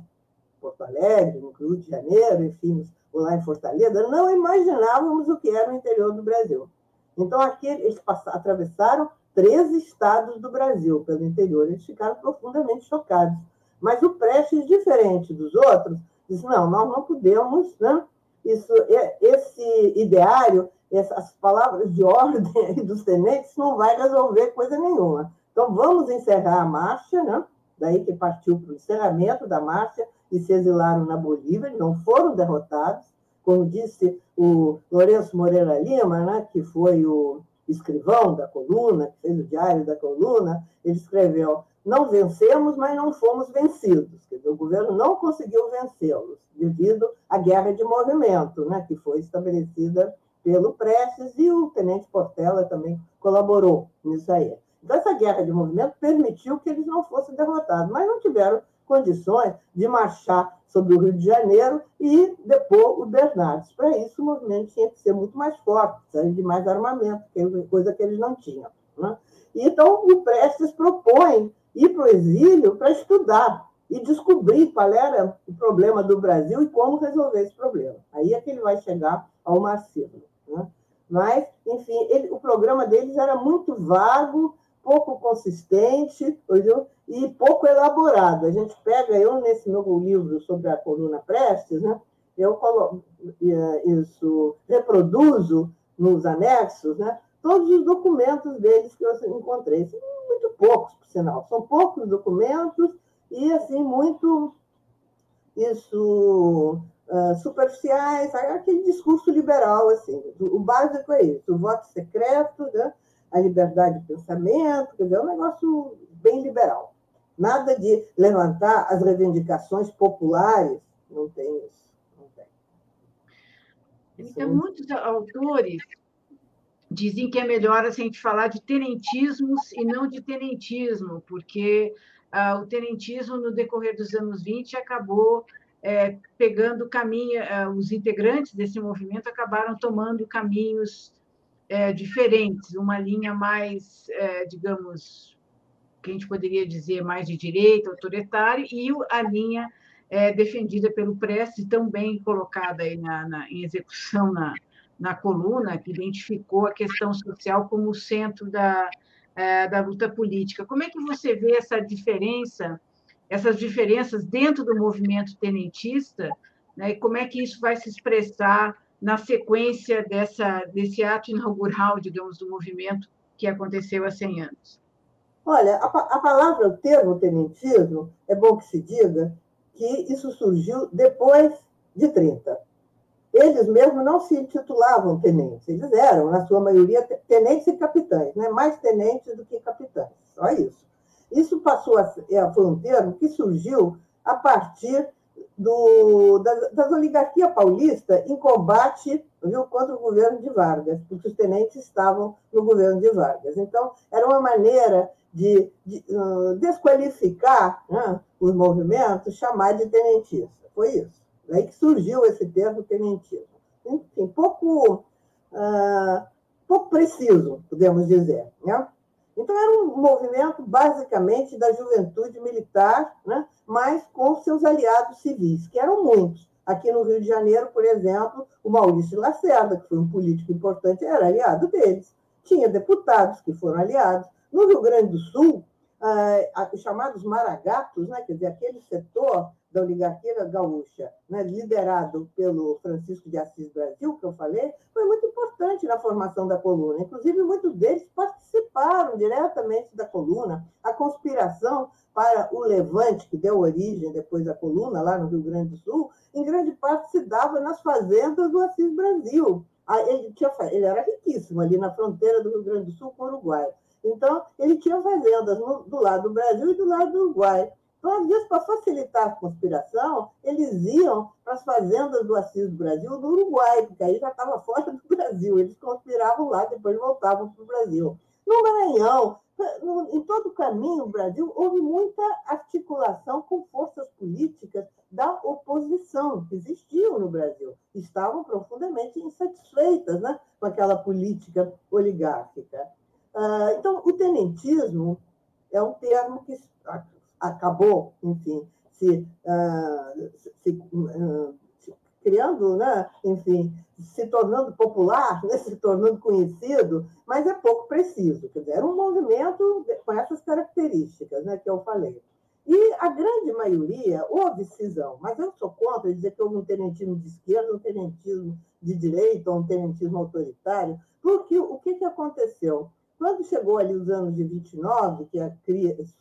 [0.60, 5.72] Porto Alegre, no Rio de Janeiro, enfim, lá em Fortaleza, não imaginávamos o que era
[5.72, 6.70] o interior do Brasil.
[7.18, 11.68] Então, aqui eles passaram, atravessaram 13 estados do Brasil pelo interior.
[11.68, 13.38] Eles ficaram profundamente chocados.
[13.80, 18.04] Mas o Prestes, diferente dos outros, disse: não, nós não podemos, né?
[18.44, 18.74] Isso,
[19.22, 22.42] esse ideário, essas palavras de ordem
[22.84, 25.32] dos tenentes não vai resolver coisa nenhuma.
[25.52, 27.44] Então, vamos encerrar a marcha, né?
[27.82, 32.36] daí que partiu para o encerramento da marcha e se exilaram na Bolívia, não foram
[32.36, 33.06] derrotados.
[33.44, 36.48] Como disse o Lourenço Moreira Lima, né?
[36.54, 42.10] que foi o escrivão da coluna, que fez o diário da coluna, ele escreveu: não
[42.10, 44.26] vencemos, mas não fomos vencidos.
[44.28, 49.20] Quer dizer, o governo não conseguiu vencê-los devido à guerra de movimento, né, que foi
[49.20, 54.56] estabelecida pelo Prestes e o tenente Portela também colaborou nisso aí.
[54.84, 59.54] Então, essa guerra de movimento permitiu que eles não fossem derrotados, mas não tiveram condições
[59.74, 63.72] de marchar sobre o Rio de Janeiro e depor o Bernardes.
[63.74, 67.44] Para isso, o movimento tinha que ser muito mais forte, precisava de mais armamento, é
[67.70, 68.70] coisa que eles não tinham.
[68.98, 69.18] Né?
[69.54, 75.54] Então, o Prestes propõe ir para o exílio para estudar e descobrir qual era o
[75.54, 77.98] problema do Brasil e como resolver esse problema.
[78.14, 80.24] Aí é que ele vai chegar ao marxismo.
[80.48, 80.68] Né?
[81.10, 86.40] Mas, enfim, ele, o programa deles era muito vago, pouco consistente
[87.12, 88.46] e pouco elaborado.
[88.46, 92.00] A gente pega, eu nesse meu livro sobre a coluna Prestes, né,
[92.38, 93.04] eu colo,
[93.86, 99.86] isso, reproduzo nos anexos né, todos os documentos deles que eu encontrei.
[99.86, 101.46] São muito poucos, por sinal.
[101.50, 102.96] São poucos documentos
[103.30, 104.56] e, assim, muito
[105.56, 110.24] isso uh, superficiais, aquele discurso liberal, assim.
[110.40, 112.94] O básico é isso, o voto secreto, né?
[113.32, 116.91] a liberdade de pensamento, quer dizer, é um negócio bem liberal.
[117.42, 121.90] Nada de levantar as reivindicações populares, não tem isso.
[122.16, 122.46] Não tem.
[124.20, 125.82] Então, muitos autores
[126.92, 131.96] dizem que é melhor assim, a gente falar de tenentismos e não de tenentismo, porque
[132.32, 135.44] ah, o tenentismo, no decorrer dos anos 20, acabou
[135.82, 141.12] é, pegando caminho, ah, os integrantes desse movimento acabaram tomando caminhos
[141.68, 145.36] é, diferentes, uma linha mais, é, digamos,
[146.02, 149.68] que a gente poderia dizer mais de direita, autoritária, e a linha
[150.10, 154.54] é, defendida pelo Prestes, tão bem colocada aí na, na, em execução na,
[155.00, 158.90] na coluna, que identificou a questão social como o centro da,
[159.36, 160.66] é, da luta política.
[160.66, 162.80] Como é que você vê essa diferença,
[163.30, 166.30] essas diferenças dentro do movimento tenentista,
[166.76, 172.00] né, e como é que isso vai se expressar na sequência dessa, desse ato inaugural,
[172.00, 174.81] digamos, do movimento que aconteceu há 100 anos?
[175.46, 179.36] Olha, a, a palavra, o termo tenentismo, é bom que se diga
[179.74, 181.54] que isso surgiu depois
[181.96, 182.60] de 30.
[183.34, 188.50] Eles mesmos não se intitulavam tenentes, eles eram, na sua maioria, tenentes e capitães, né?
[188.50, 190.86] mais tenentes do que capitães, só isso.
[191.32, 192.14] Isso passou a,
[192.54, 195.08] foi um termo que surgiu a partir
[195.58, 201.34] do, das, das oligarquias paulistas em combate viu, contra o governo de Vargas, porque os
[201.34, 203.58] tenentes estavam no governo de Vargas.
[203.58, 210.70] Então, era uma maneira de, de uh, desqualificar né, os movimentos, chamar de tenentista.
[210.76, 211.22] Foi isso.
[211.48, 213.46] Daí que surgiu esse termo tenentismo.
[213.86, 215.04] Enfim, pouco,
[215.52, 216.26] uh,
[216.68, 218.48] pouco preciso, podemos dizer.
[218.64, 218.88] Né?
[219.36, 223.48] Então, era um movimento basicamente da juventude militar, né?
[223.66, 226.51] mas com seus aliados civis, que eram muitos.
[226.66, 231.04] Aqui no Rio de Janeiro, por exemplo, o Maurício Lacerda, que foi um político importante,
[231.04, 232.16] era aliado deles.
[232.44, 234.28] Tinha deputados que foram aliados.
[234.52, 235.64] No Rio Grande do Sul,
[236.02, 242.80] ah, os chamados maragatos, né, quer dizer, aquele setor da oligarquia gaúcha, né, liderado pelo
[242.82, 247.00] Francisco de Assis Brasil, que eu falei, foi muito importante na formação da coluna.
[247.00, 250.66] Inclusive, muitos deles participaram diretamente da coluna.
[250.84, 255.70] A conspiração para o levante, que deu origem depois à coluna, lá no Rio Grande
[255.70, 259.66] do Sul, em grande parte se dava nas fazendas do Assis Brasil.
[259.88, 263.24] Ah, ele, tinha, ele era riquíssimo ali na fronteira do Rio Grande do Sul com
[263.24, 263.70] o Uruguai.
[264.04, 267.72] Então, ele tinha fazendas no, do lado do Brasil e do lado do Uruguai.
[268.02, 272.76] Então, às vezes, para facilitar a conspiração, eles iam para as fazendas do Assis do
[272.76, 275.60] Brasil no Uruguai, porque aí já estava fora do Brasil.
[275.60, 278.18] Eles conspiravam lá, depois voltavam para o Brasil.
[278.48, 279.38] No Maranhão,
[280.12, 286.56] em todo o caminho, o Brasil, houve muita articulação com forças políticas da oposição que
[286.56, 287.76] existiam no Brasil.
[287.94, 292.90] Estavam profundamente insatisfeitas né, com aquela política oligárquica.
[293.36, 295.22] Ah, então, o tenentismo
[295.72, 296.60] é um termo que
[297.42, 300.14] acabou, enfim, se, ah,
[300.64, 303.10] se, ah, se criando, né?
[303.26, 305.58] enfim, se tornando popular, né?
[305.60, 308.48] se tornando conhecido, mas é pouco preciso.
[308.50, 312.22] Quer dizer, era um movimento com essas características né, que eu falei.
[312.66, 317.16] E a grande maioria houve cisão, mas eu sou contra dizer que houve um tenentismo
[317.16, 322.92] de esquerda, um tenentismo de direita, um tenentismo autoritário, porque o que, que aconteceu?
[323.22, 325.52] Quando chegou ali os anos de 29, que a,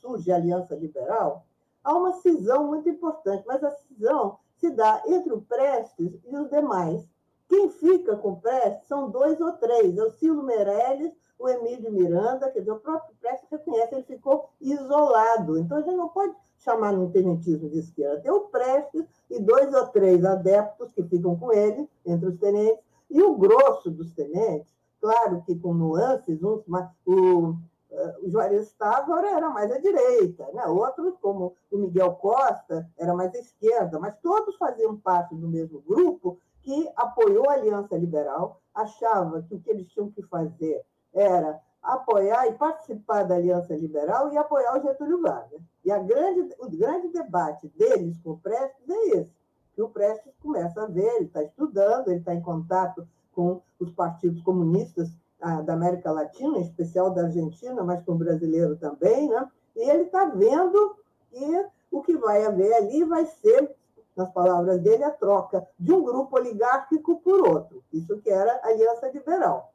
[0.02, 1.46] surge a Aliança Liberal,
[1.82, 6.50] há uma cisão muito importante, mas a cisão se dá entre o Prestes e os
[6.50, 7.08] demais.
[7.48, 11.90] Quem fica com o Prestes são dois ou três, é o Cilo Meirelles, o Emílio
[11.90, 15.58] Miranda, quer dizer, o próprio Prestes reconhece, ele ficou isolado.
[15.58, 18.20] Então, a gente não pode chamar no tenentismo de esquerda.
[18.20, 22.84] Tem o Prestes e dois ou três adeptos que ficam com ele, entre os tenentes,
[23.08, 24.70] e o grosso dos tenentes
[25.00, 26.62] claro que com nuances, uns,
[27.06, 27.54] o,
[27.90, 30.64] eh, o Juarez Távora era mais à direita, né?
[30.66, 35.80] outros, como o Miguel Costa, era mais à esquerda, mas todos faziam parte do mesmo
[35.80, 41.60] grupo que apoiou a Aliança Liberal, achava que o que eles tinham que fazer era
[41.82, 45.60] apoiar e participar da Aliança Liberal e apoiar o Getúlio Vargas.
[45.84, 49.34] E a grande, o grande debate deles com o Prestes é esse,
[49.74, 53.90] que o Prestes começa a ver, ele está estudando, ele está em contato com os
[53.90, 55.10] partidos comunistas
[55.40, 59.48] ah, da América Latina, em especial da Argentina, mas com o brasileiro também, né?
[59.76, 60.96] e ele está vendo
[61.30, 63.74] que o que vai haver ali vai ser,
[64.16, 67.82] nas palavras dele, a troca de um grupo oligárquico por outro.
[67.92, 69.72] Isso que era a Aliança Liberal.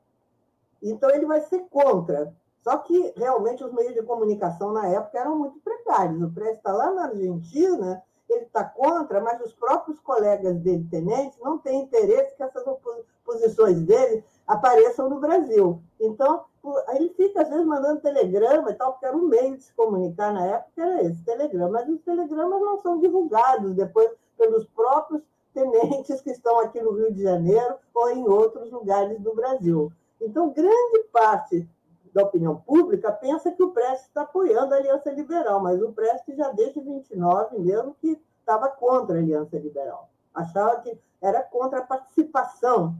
[0.81, 2.33] Então, ele vai ser contra.
[2.61, 6.21] Só que, realmente, os meios de comunicação na época eram muito precários.
[6.21, 11.39] O Prestes está lá na Argentina, ele está contra, mas os próprios colegas dele, tenentes,
[11.39, 12.63] não têm interesse que essas
[13.23, 15.81] posições dele apareçam no Brasil.
[15.99, 16.45] Então,
[16.93, 20.33] ele fica, às vezes, mandando telegrama e tal, porque era um meio de se comunicar
[20.33, 21.69] na época, era esse, telegrama.
[21.69, 25.21] Mas os telegramas não são divulgados depois pelos próprios
[25.53, 29.91] tenentes que estão aqui no Rio de Janeiro ou em outros lugares do Brasil.
[30.19, 31.67] Então, grande parte
[32.15, 36.35] da opinião pública pensa que o Prestes está apoiando a Aliança Liberal, mas o Prestes
[36.35, 40.09] já desde 29 mesmo que estava contra a Aliança Liberal.
[40.33, 42.95] Achava que era contra a participação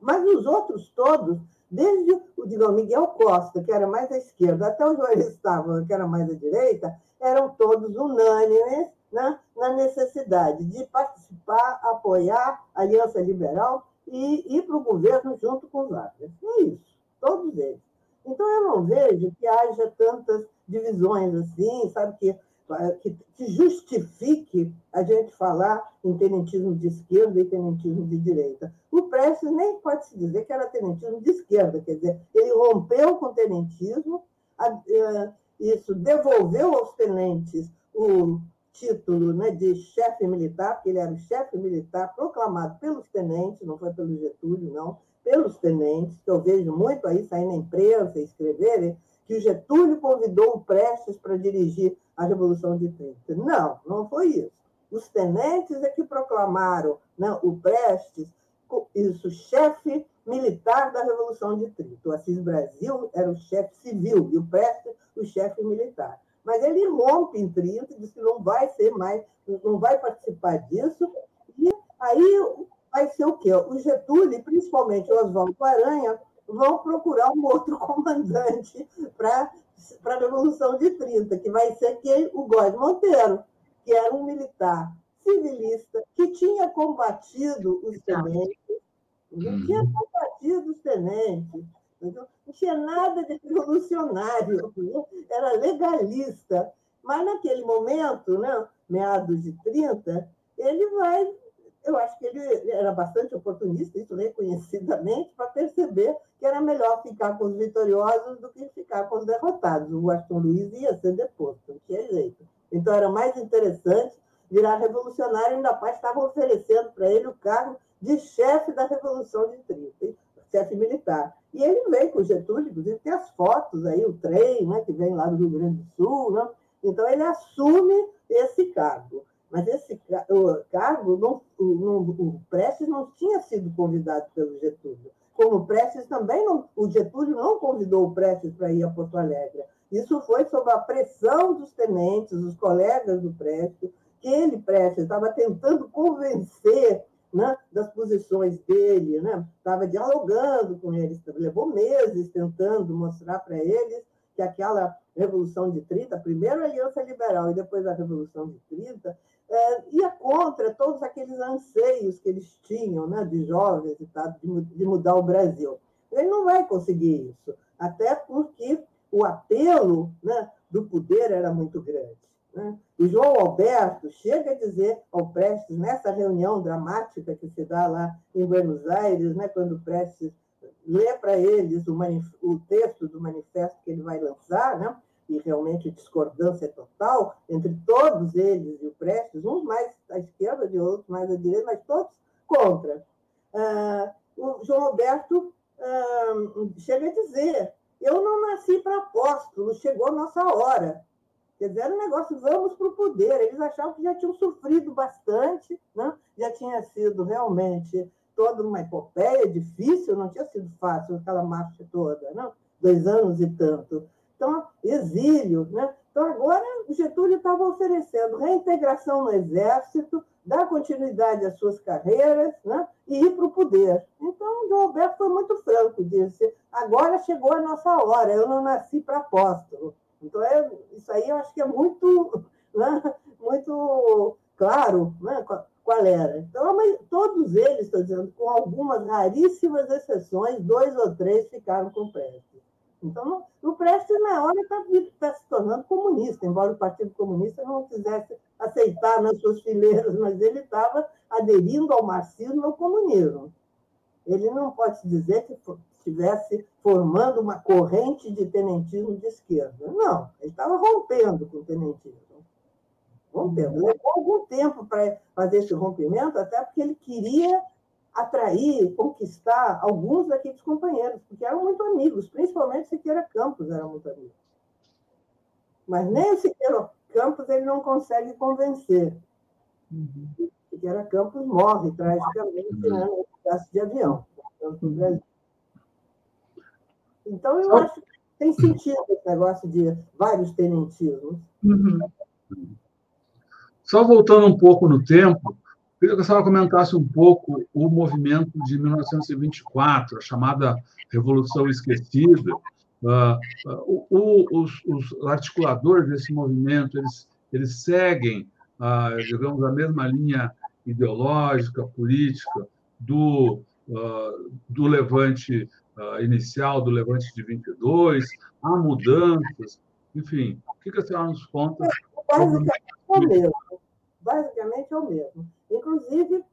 [0.00, 1.38] mas os outros todos,
[1.70, 5.92] desde o digamos, Miguel Costa, que era mais à esquerda, até o Joel Estava, que
[5.92, 13.20] era mais à direita, eram todos unânimes né, na necessidade de participar, apoiar a Aliança
[13.20, 16.30] Liberal e ir para o governo junto com os Vargas.
[16.44, 17.80] É isso, todos eles.
[18.26, 22.36] Então, eu não vejo que haja tantas divisões assim, sabe que
[23.00, 28.74] que, que justifique a gente falar em tenentismo de esquerda e tenentismo de direita.
[28.90, 33.16] O Prestes nem pode se dizer que era tenentismo de esquerda, quer dizer, ele rompeu
[33.16, 34.24] com o tenentismo,
[34.60, 38.40] eh, isso devolveu aos tenentes o
[38.78, 43.78] título né, de chefe militar, porque ele era o chefe militar proclamado pelos tenentes, não
[43.78, 48.96] foi pelo Getúlio, não, pelos tenentes, que eu vejo muito aí sair na imprensa, escreverem,
[49.26, 53.34] que o Getúlio convidou o Prestes para dirigir a Revolução de 30.
[53.34, 54.52] Não, não foi isso.
[54.90, 58.28] Os tenentes é que proclamaram né, o Prestes,
[58.94, 62.08] isso, chefe militar da Revolução de 30.
[62.08, 66.20] O Assis Brasil era o chefe civil e o Prestes o chefe militar.
[66.46, 69.20] Mas ele rompe em 30 e diz que não vai ser mais,
[69.64, 71.12] não vai participar disso.
[71.58, 71.68] E
[71.98, 72.56] aí
[72.92, 73.52] vai ser o quê?
[73.52, 78.88] O Getúlio, principalmente o Oswaldo Aranha, vão procurar um outro comandante
[79.18, 79.50] para
[80.04, 82.30] a Revolução de 30, que vai ser quem?
[82.32, 83.42] O Góes Monteiro,
[83.84, 84.92] que era um militar
[85.24, 88.56] civilista que tinha combatido os tenentes,
[89.32, 89.66] uhum.
[89.66, 91.64] tinha combatido os tenentes,
[92.00, 94.72] não tinha nada de revolucionário,
[95.30, 96.72] era legalista.
[97.02, 100.28] Mas naquele momento, né, meados de 30,
[100.58, 101.32] ele vai
[101.86, 107.38] eu acho que ele era bastante oportunista, isso reconhecidamente, para perceber que era melhor ficar
[107.38, 109.92] com os vitoriosos do que ficar com os derrotados.
[109.92, 112.44] O Washington Luiz ia ser deposto, não tinha jeito.
[112.72, 114.16] Então era mais interessante
[114.50, 119.58] virar revolucionário, ainda mais estava oferecendo para ele o cargo de chefe da Revolução de
[119.58, 120.14] 30,
[120.56, 121.36] chefe militar.
[121.52, 124.92] E ele veio com o Getúlio, inclusive tem as fotos aí, o trem, né, que
[124.92, 126.32] vem lá do Rio Grande do Sul.
[126.32, 126.48] Né?
[126.82, 129.24] Então ele assume esse cargo.
[129.50, 130.00] Mas esse
[130.72, 135.10] cargo, não, não, o Prestes não tinha sido convidado pelo Getúlio.
[135.34, 139.16] Como o Prestes também não, o Getúlio não convidou o Prestes para ir a Porto
[139.16, 139.62] Alegre.
[139.90, 143.90] Isso foi sob a pressão dos tenentes, os colegas do Prestes,
[144.20, 147.04] que ele, Prestes, estava tentando convencer
[147.36, 149.46] né, das posições dele, né?
[149.58, 154.02] estava dialogando com eles, levou meses tentando mostrar para eles
[154.34, 159.18] que aquela Revolução de 30, primeiro a Aliança Liberal e depois a Revolução de 30,
[159.48, 164.06] é, ia contra todos aqueles anseios que eles tinham, né, de jovens e
[164.42, 165.78] de, de mudar o Brasil.
[166.10, 168.82] Ele não vai conseguir isso, até porque
[169.12, 172.18] o apelo né, do poder era muito grande.
[172.56, 172.78] Né?
[172.98, 178.18] O João Alberto chega a dizer ao Prestes, nessa reunião dramática que se dá lá
[178.34, 180.32] em Buenos Aires, né, quando o Prestes
[180.86, 181.94] lê para eles o,
[182.42, 184.96] o, texto do manifesto que ele vai lançar, né,
[185.28, 190.80] e realmente discordância total entre todos eles e o Prestes, uns mais à esquerda de
[190.80, 193.04] outros mais à direita, mas todos contra.
[193.52, 196.34] Ah, o João Alberto ah,
[196.78, 201.04] chega a dizer: eu não nasci para apóstolo, chegou a nossa hora.
[201.58, 203.40] Quer dizer, era um negócio, vamos para o poder.
[203.40, 206.14] Eles achavam que já tinham sofrido bastante, né?
[206.36, 212.30] já tinha sido realmente toda uma epopeia difícil, não tinha sido fácil aquela marcha toda,
[212.34, 212.52] não?
[212.80, 214.08] dois anos e tanto.
[214.36, 215.66] Então, exílio.
[215.70, 215.94] Né?
[216.10, 222.86] Então, agora, o Getúlio estava oferecendo reintegração no Exército, dar continuidade às suas carreiras né?
[223.08, 224.04] e ir para o poder.
[224.20, 228.62] Então, o João Alberto foi muito franco, disse: agora chegou a nossa hora, eu não
[228.62, 229.94] nasci para apóstolo.
[230.22, 232.44] Então, é, isso aí eu acho que é muito,
[232.74, 233.14] né?
[233.40, 235.44] muito claro né?
[235.84, 236.38] qual era.
[236.38, 236.76] Então,
[237.08, 242.56] todos eles, estou dizendo, com algumas raríssimas exceções, dois ou três ficaram com pressa.
[243.02, 244.84] Então, o Prestes, na hora, está
[245.20, 250.40] tá se tornando comunista, embora o Partido Comunista não quisesse aceitar nas suas fileiras, mas
[250.40, 253.52] ele estava aderindo ao marxismo e ao comunismo.
[254.26, 255.56] Ele não pode dizer que
[256.06, 259.90] estivesse formando uma corrente de tenentismo de esquerda.
[259.90, 262.20] Não, ele estava rompendo com o tenentismo.
[263.34, 263.84] Rompendo.
[263.84, 267.62] Levou algum tempo para fazer esse rompimento, até porque ele queria
[268.14, 274.32] atrair, conquistar alguns daqueles companheiros, porque eram muito amigos, principalmente Siqueira Campos era muito amigo.
[275.86, 279.12] Mas nem o Siqueira Campos ele não consegue convencer.
[279.92, 280.50] Uhum.
[280.70, 282.98] Siqueira Campos morre tragicamente uhum.
[282.98, 283.26] né, no
[283.70, 284.26] de avião.
[284.56, 284.78] Então,
[287.26, 288.02] eu acho que
[288.38, 291.38] tem sentido esse negócio de vários tenentismos.
[291.62, 291.98] Uhum.
[293.82, 295.56] Só voltando um pouco no tempo,
[295.98, 300.76] Queria que a senhora comentasse um pouco o movimento de 1924, a chamada
[301.10, 302.54] Revolução Esquecida.
[303.02, 308.46] Uh, uh, os, os, articuladores desse movimento, eles, eles seguem,
[308.78, 310.52] uh, digamos, a mesma linha
[310.86, 312.68] ideológica, política
[313.00, 313.60] do,
[314.68, 315.68] do levante
[316.20, 318.24] inicial, do levante de 22,
[318.62, 319.80] há mudanças,
[320.14, 321.88] enfim, o que a senhora nos conta
[322.28, 323.54] basicamente é o mesmo.
[324.20, 325.48] Basicamente é o mesmo.
[325.70, 326.44] Inclusive,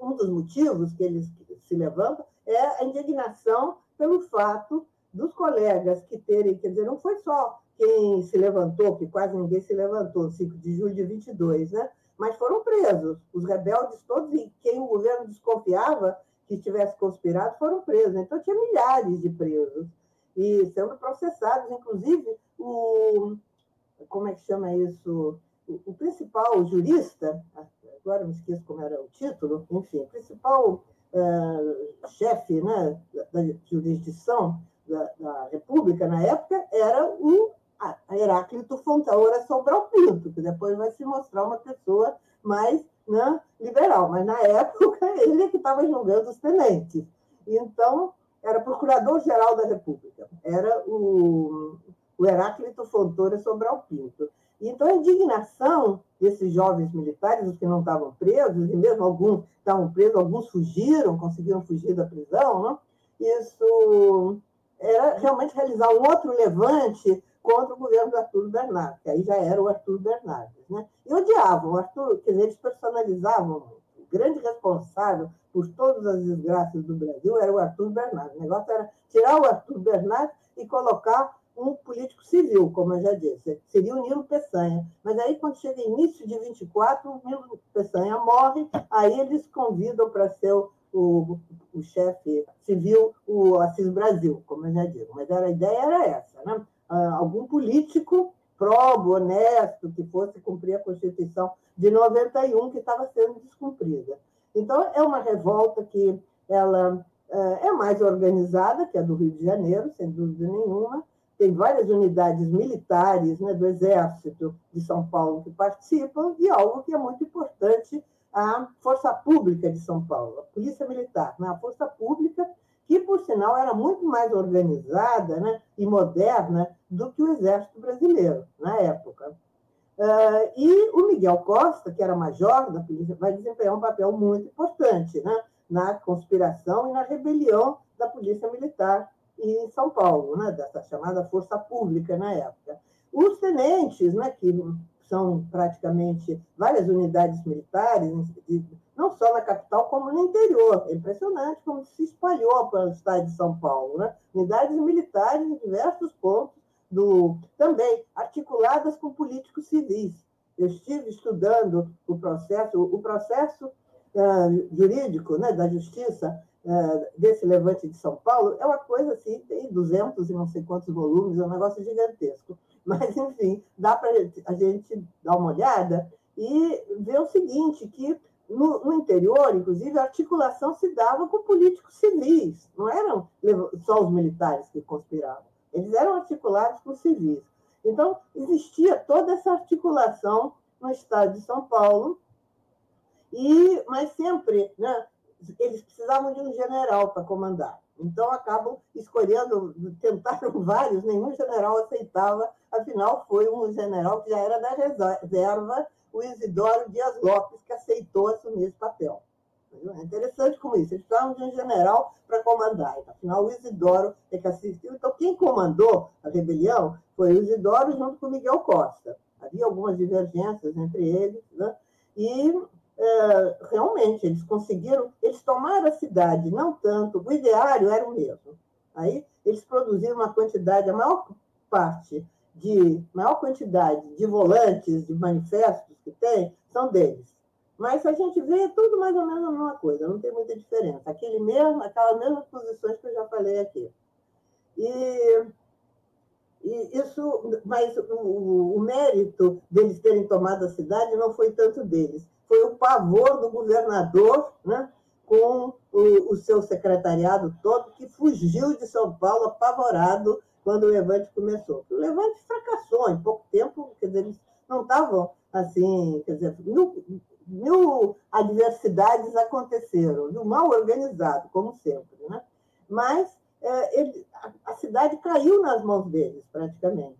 [0.00, 6.18] um dos motivos que eles se levantam é a indignação pelo fato dos colegas que
[6.18, 10.56] terem, quer dizer, não foi só quem se levantou, que quase ninguém se levantou, 5
[10.58, 11.90] de julho de 22, né?
[12.16, 13.18] mas foram presos.
[13.32, 16.16] Os rebeldes todos, e quem o governo desconfiava
[16.46, 18.16] que tivesse conspirado, foram presos.
[18.16, 19.86] Então, tinha milhares de presos
[20.36, 23.36] e sendo processados, inclusive o
[24.08, 25.38] como é que chama isso?
[25.86, 27.42] O, principal jurista,
[28.04, 30.82] agora me esqueço como era o título, enfim, o principal
[31.12, 33.00] uh, chefe né,
[33.32, 37.52] da, jurisdição da, da, República na época era o
[38.10, 44.24] Heráclito Fontaura Sobral Pinto, que depois vai se mostrar uma pessoa mais né, liberal, mas
[44.24, 47.04] na época ele é que estava julgando os tenentes.
[47.46, 51.76] Então, era procurador-geral da República, era o,
[52.18, 54.28] o Heráclito Fontoura Sobral Pinto.
[54.60, 59.92] Então, a indignação desses jovens militares, os que não estavam presos, e mesmo alguns estavam
[59.92, 62.78] presos, alguns fugiram, conseguiram fugir da prisão, né?
[63.20, 64.40] isso
[64.78, 69.36] era realmente realizar um outro levante contra o governo do Arthur Bernardes, que aí já
[69.36, 70.68] era o Arthur Bernardes.
[70.70, 70.86] Né?
[71.06, 73.56] E odiavam o Arthur, quer dizer, eles personalizavam
[73.96, 78.36] o grande responsável por todas as desgraças do Brasil era o Arthur Bernardes.
[78.36, 83.14] O negócio era tirar o Arthur Bernardes e colocar um político civil, como eu já
[83.14, 84.86] disse, seria o Nilo Peçanha.
[85.04, 90.30] Mas aí, quando chega início de 24, o Nilo Peçanha morre, aí eles convidam para
[90.30, 91.38] ser o, o,
[91.74, 95.12] o chefe civil, o Assis Brasil, como eu já digo.
[95.14, 96.66] Mas era, a ideia era essa, né?
[96.94, 103.40] Ah, algum político probo, honesto, que fosse cumprir a Constituição de 91, que estava sendo
[103.40, 104.18] descumprida.
[104.54, 109.42] Então, é uma revolta que ela eh, é mais organizada que a do Rio de
[109.42, 111.02] Janeiro, sem dúvida nenhuma,
[111.38, 116.92] tem várias unidades militares né, do Exército de São Paulo que participam, e algo que
[116.92, 121.86] é muito importante, a Força Pública de São Paulo, a Polícia Militar, né, a Força
[121.86, 122.46] Pública,
[122.86, 128.46] que, por sinal, era muito mais organizada né, e moderna do que o Exército Brasileiro,
[128.58, 129.36] na época.
[129.98, 134.46] Uh, e o Miguel Costa, que era major da polícia, vai desempenhar um papel muito
[134.48, 140.82] importante né, na conspiração e na rebelião da Polícia Militar em São Paulo, né, dessa
[140.82, 142.80] chamada força pública na época.
[143.12, 144.52] Os tenentes, né, que
[145.12, 148.10] são praticamente várias unidades militares,
[148.96, 150.86] não só na capital, como no interior.
[150.88, 153.98] É impressionante como se espalhou para o estado de São Paulo.
[153.98, 154.16] Né?
[154.32, 160.14] Unidades militares em diversos pontos, do, também articuladas com políticos civis.
[160.56, 167.88] Eu estive estudando o processo, o processo uh, jurídico né, da justiça é, desse levante
[167.88, 171.44] de São Paulo é uma coisa assim, tem 200 e não sei quantos volumes, é
[171.44, 172.56] um negócio gigantesco.
[172.86, 174.10] Mas, enfim, dá para
[174.46, 178.18] a gente dar uma olhada e ver o seguinte, que
[178.48, 183.28] no, no, interior, inclusive, a articulação se dava com políticos civis, não eram
[183.84, 187.42] só os militares que conspiravam, eles eram articulados com civis.
[187.84, 192.20] Então, existia toda essa articulação no estado de São Paulo,
[193.32, 195.06] e, mas sempre né,
[195.58, 197.80] eles precisavam de um general para comandar.
[198.02, 204.58] Então, acabam escolhendo, tentaram vários, nenhum general aceitava, afinal, foi um general que já era
[204.58, 209.22] da reserva, o Isidoro Dias Lopes, que aceitou assumir esse papel.
[209.72, 212.94] É interessante como isso, eles precisavam de um general para comandar.
[213.06, 214.92] Afinal, o Isidoro é que assistiu.
[214.92, 219.16] Então, quem comandou a rebelião foi o Isidoro junto com Miguel Costa.
[219.40, 221.74] Havia algumas divergências entre eles, né?
[222.16, 222.52] e
[222.98, 228.58] é, realmente, eles conseguiram, eles tomaram a cidade, não tanto, o ideário era o mesmo.
[228.94, 231.26] Aí eles produziram uma quantidade, a maior
[231.70, 232.24] parte
[232.54, 237.34] de, maior quantidade de volantes, de manifestos que tem, são deles.
[237.78, 241.10] Mas a gente vê tudo mais ou menos a mesma coisa, não tem muita diferença.
[241.10, 243.90] Aquele mesmo, aquelas mesmas posições que eu já falei aqui.
[244.76, 245.46] E,
[246.62, 252.24] e isso, mas o, o mérito deles terem tomado a cidade não foi tanto deles,
[252.52, 254.92] foi o pavor do governador, né,
[255.24, 261.30] com o, o, seu secretariado todo, que fugiu de São Paulo apavorado quando o levante
[261.34, 261.86] começou.
[261.90, 267.22] O levante fracassou em pouco tempo, quer dizer, eles não estavam assim, quer dizer, mil,
[267.46, 272.42] mil adversidades aconteceram, mal organizado, como sempre, né?
[272.86, 277.16] Mas é, ele, a, a cidade caiu nas mãos deles, praticamente.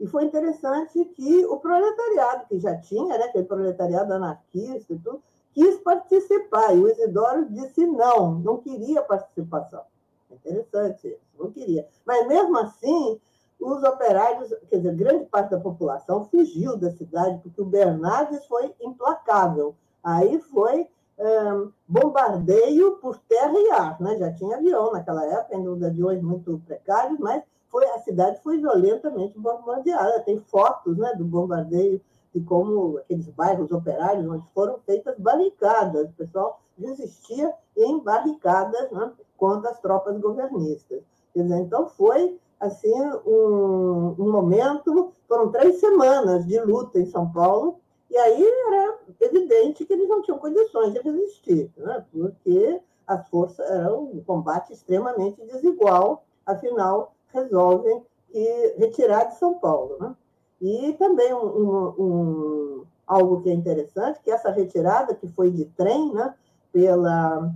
[0.00, 5.22] E foi interessante que o proletariado, que já tinha, né, aquele proletariado anarquista e tudo,
[5.52, 6.74] quis participar.
[6.74, 9.82] E o Isidoro disse não, não queria participação.
[10.30, 11.86] É interessante isso, não queria.
[12.06, 13.20] Mas, mesmo assim,
[13.60, 18.72] os operários, quer dizer, grande parte da população fugiu da cidade, porque o Bernardes foi
[18.80, 19.74] implacável.
[20.02, 20.88] Aí foi
[21.18, 24.16] um, bombardeio por terra e ar, né?
[24.16, 29.38] já tinha avião naquela época, ainda aviões muito precários, mas foi, a cidade foi violentamente
[29.38, 30.20] bombardeada.
[30.20, 32.00] Tem fotos né, do bombardeio
[32.34, 39.12] de como aqueles bairros operários, onde foram feitas barricadas, o pessoal resistia em barricadas né,
[39.36, 41.02] contra as tropas governistas.
[41.34, 42.92] Dizer, então, foi assim
[43.26, 47.78] um, um momento, foram três semanas de luta em São Paulo,
[48.10, 52.04] e aí era evidente que eles não tinham condições de resistir, né?
[52.10, 59.96] porque as forças eram um combate extremamente desigual, afinal, resolvem que retirar de São Paulo.
[60.00, 60.14] Né?
[60.60, 65.64] E também um, um, um, algo que é interessante, que essa retirada, que foi de
[65.64, 66.34] trem, né,
[66.72, 67.50] pela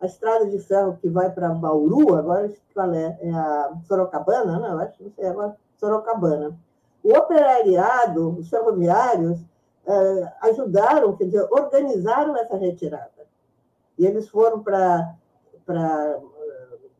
[0.00, 3.16] a estrada de ferro que vai para Bauru, agora qual é?
[3.20, 4.72] É a Sorocabana, né?
[4.72, 6.58] Eu acho, não sei, agora Sorocabana.
[7.04, 9.40] O operariado, os ferroviários,
[9.86, 13.26] eh, ajudaram, quer dizer, organizaram essa retirada.
[13.96, 15.14] E eles foram para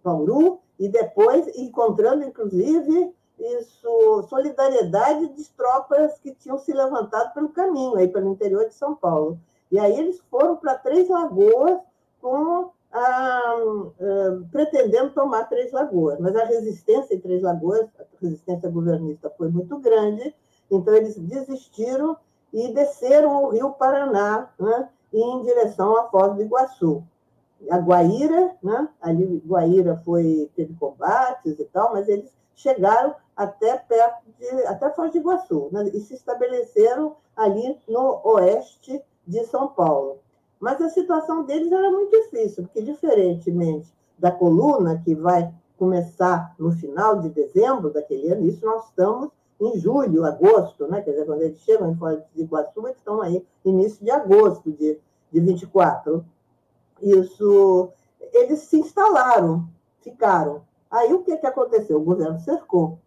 [0.05, 7.95] Bauru e depois encontrando, inclusive, isso, solidariedade de tropas que tinham se levantado pelo caminho,
[7.95, 9.39] aí pelo interior de São Paulo.
[9.70, 11.78] E aí eles foram para Três Lagoas
[12.20, 13.55] com ah,
[14.01, 19.51] ah, pretendendo tomar Três Lagoas, mas a resistência em Três Lagoas, a resistência governista foi
[19.51, 20.35] muito grande,
[20.68, 22.16] então eles desistiram
[22.53, 27.05] e desceram o rio Paraná né, em direção à Foz do Iguaçu.
[27.71, 34.23] A Guaíra, né, ali Guaíra foi, teve combates e tal, mas eles chegaram até perto
[34.39, 40.19] de, até Foz do Iguaçu, né, e se estabeleceram ali no oeste de São Paulo.
[40.61, 46.71] Mas a situação deles era muito difícil, porque, diferentemente da coluna, que vai começar no
[46.73, 51.01] final de dezembro daquele ano, isso nós estamos em julho, agosto, né?
[51.01, 54.71] quer dizer, quando eles chegam em Foz do Iguaçu, eles estão aí início de agosto
[54.73, 54.99] de,
[55.33, 56.25] de 24.
[57.03, 57.91] Isso,
[58.33, 59.69] eles se instalaram,
[60.01, 60.63] ficaram.
[60.91, 61.99] Aí o que, que aconteceu?
[61.99, 62.99] O governo cercou.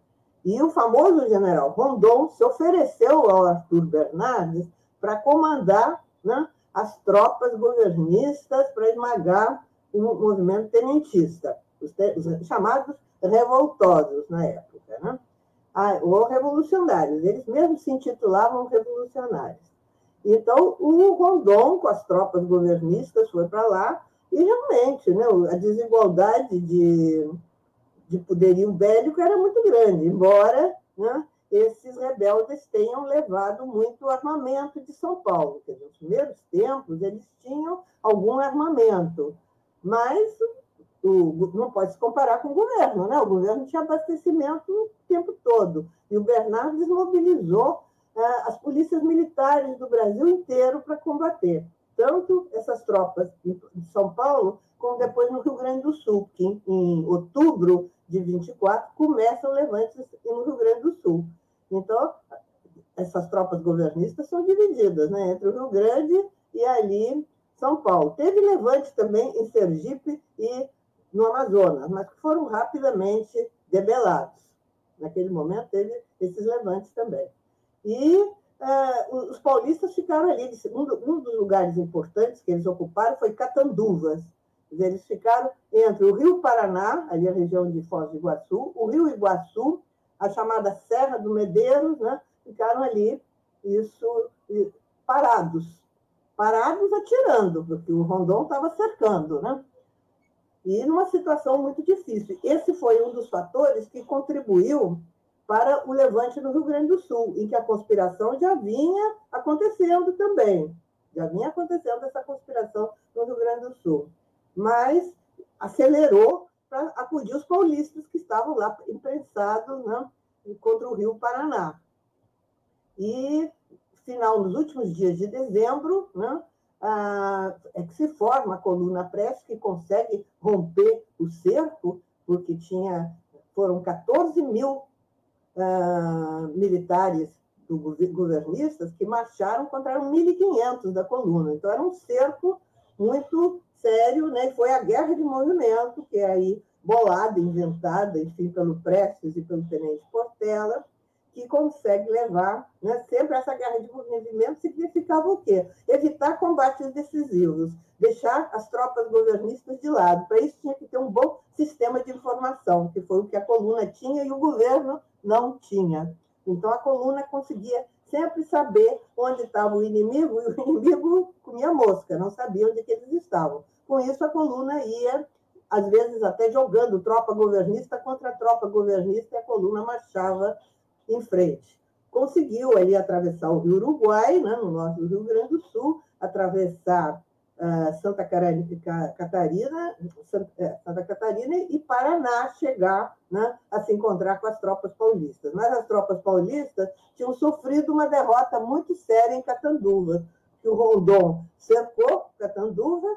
[0.44, 4.68] E o famoso general Rondon se ofereceu ao Arthur Bernardes
[5.00, 14.28] para comandar né, as tropas governistas para esmagar o movimento tenentista, os, os chamados revoltosos
[14.28, 15.18] na época, né?
[15.74, 17.24] ah, ou revolucionários.
[17.24, 19.75] Eles mesmos se intitulavam revolucionários.
[20.28, 26.58] Então, o Rondon, com as tropas governistas, foi para lá e realmente né, a desigualdade
[26.58, 27.30] de,
[28.08, 34.92] de poderio bélico era muito grande, embora né, esses rebeldes tenham levado muito armamento de
[34.92, 35.62] São Paulo.
[35.64, 39.32] Dizer, nos primeiros tempos, eles tinham algum armamento,
[39.80, 40.36] mas
[41.04, 43.16] o, não pode se comparar com o governo, né?
[43.20, 45.88] O governo tinha abastecimento o tempo todo.
[46.10, 47.85] E o Bernardo desmobilizou
[48.24, 51.64] as polícias militares do Brasil inteiro para combater
[51.96, 53.58] tanto essas tropas de
[53.90, 58.94] São Paulo, como depois no Rio Grande do Sul, que em, em outubro de 24
[58.94, 61.24] começam levantes no Rio Grande do Sul.
[61.70, 62.14] Então,
[62.94, 68.10] essas tropas governistas são divididas né, entre o Rio Grande e ali São Paulo.
[68.10, 70.68] Teve levantes também em Sergipe e
[71.12, 74.44] no Amazonas, mas foram rapidamente debelados.
[74.98, 77.26] Naquele momento teve esses levantes também.
[77.86, 80.50] E uh, os paulistas ficaram ali.
[80.74, 84.24] Um, dos lugares importantes que eles ocuparam foi Catanduvas.
[84.72, 89.08] Eles ficaram entre o Rio Paraná, ali a região de Foz do Iguaçu, o Rio
[89.08, 89.80] Iguaçu,
[90.18, 92.20] a chamada Serra do Medeiros, né?
[92.44, 93.22] ficaram ali,
[93.62, 94.30] isso,
[95.06, 95.64] parados.
[96.36, 99.64] Parados atirando, porque o Rondon estava cercando, né?
[100.64, 102.38] E numa situação muito difícil.
[102.42, 105.00] Esse foi um dos fatores que contribuiu
[105.46, 110.12] para o levante no Rio Grande do Sul, em que a conspiração já vinha acontecendo
[110.14, 110.74] também.
[111.14, 114.08] Já vinha acontecendo essa conspiração no Rio Grande do Sul.
[114.54, 115.14] Mas
[115.58, 120.10] acelerou para acudir os paulistas que estavam lá imprensados né,
[120.60, 121.80] contra o Rio Paraná.
[122.98, 123.50] E,
[124.04, 126.42] final, nos últimos dias de dezembro, né,
[127.74, 133.14] é que se forma a coluna Press, que consegue romper o cerco, porque tinha,
[133.54, 134.82] foram 14 mil
[135.56, 137.28] uh, militares
[137.68, 137.78] do,
[138.12, 141.54] governistas que marcharam contra 1.500 da coluna.
[141.54, 142.60] Então, era um cerco
[142.98, 144.52] muito sério, né?
[144.52, 149.64] foi a guerra de movimento, que é aí bolada, inventada, enfim, pelo Prestes e pelo
[149.64, 150.84] Tenente Portela,
[151.36, 153.04] que consegue levar, né?
[153.10, 155.66] sempre essa guerra de movimento significava o quê?
[155.86, 160.26] Evitar combates decisivos, deixar as tropas governistas de lado.
[160.26, 163.44] Para isso tinha que ter um bom sistema de informação, que foi o que a
[163.44, 166.16] coluna tinha e o governo não tinha.
[166.46, 172.16] Então, a coluna conseguia sempre saber onde estava o inimigo, e o inimigo comia mosca,
[172.16, 173.62] não sabia onde que eles estavam.
[173.86, 175.28] Com isso, a coluna ia,
[175.68, 180.56] às vezes, até jogando tropa governista contra tropa governista, e a coluna marchava
[181.08, 181.78] em frente.
[182.10, 187.22] Conseguiu ali atravessar o Rio Uruguai, né, no norte do Rio Grande do Sul, atravessar
[187.58, 189.96] uh, Santa Catarina,
[190.58, 195.52] é, Santa Catarina e Paraná chegar né, a se encontrar com as tropas paulistas.
[195.52, 200.24] Mas as tropas paulistas tinham sofrido uma derrota muito séria em Catanduva,
[200.60, 203.08] que o Rondon cercou Catanduva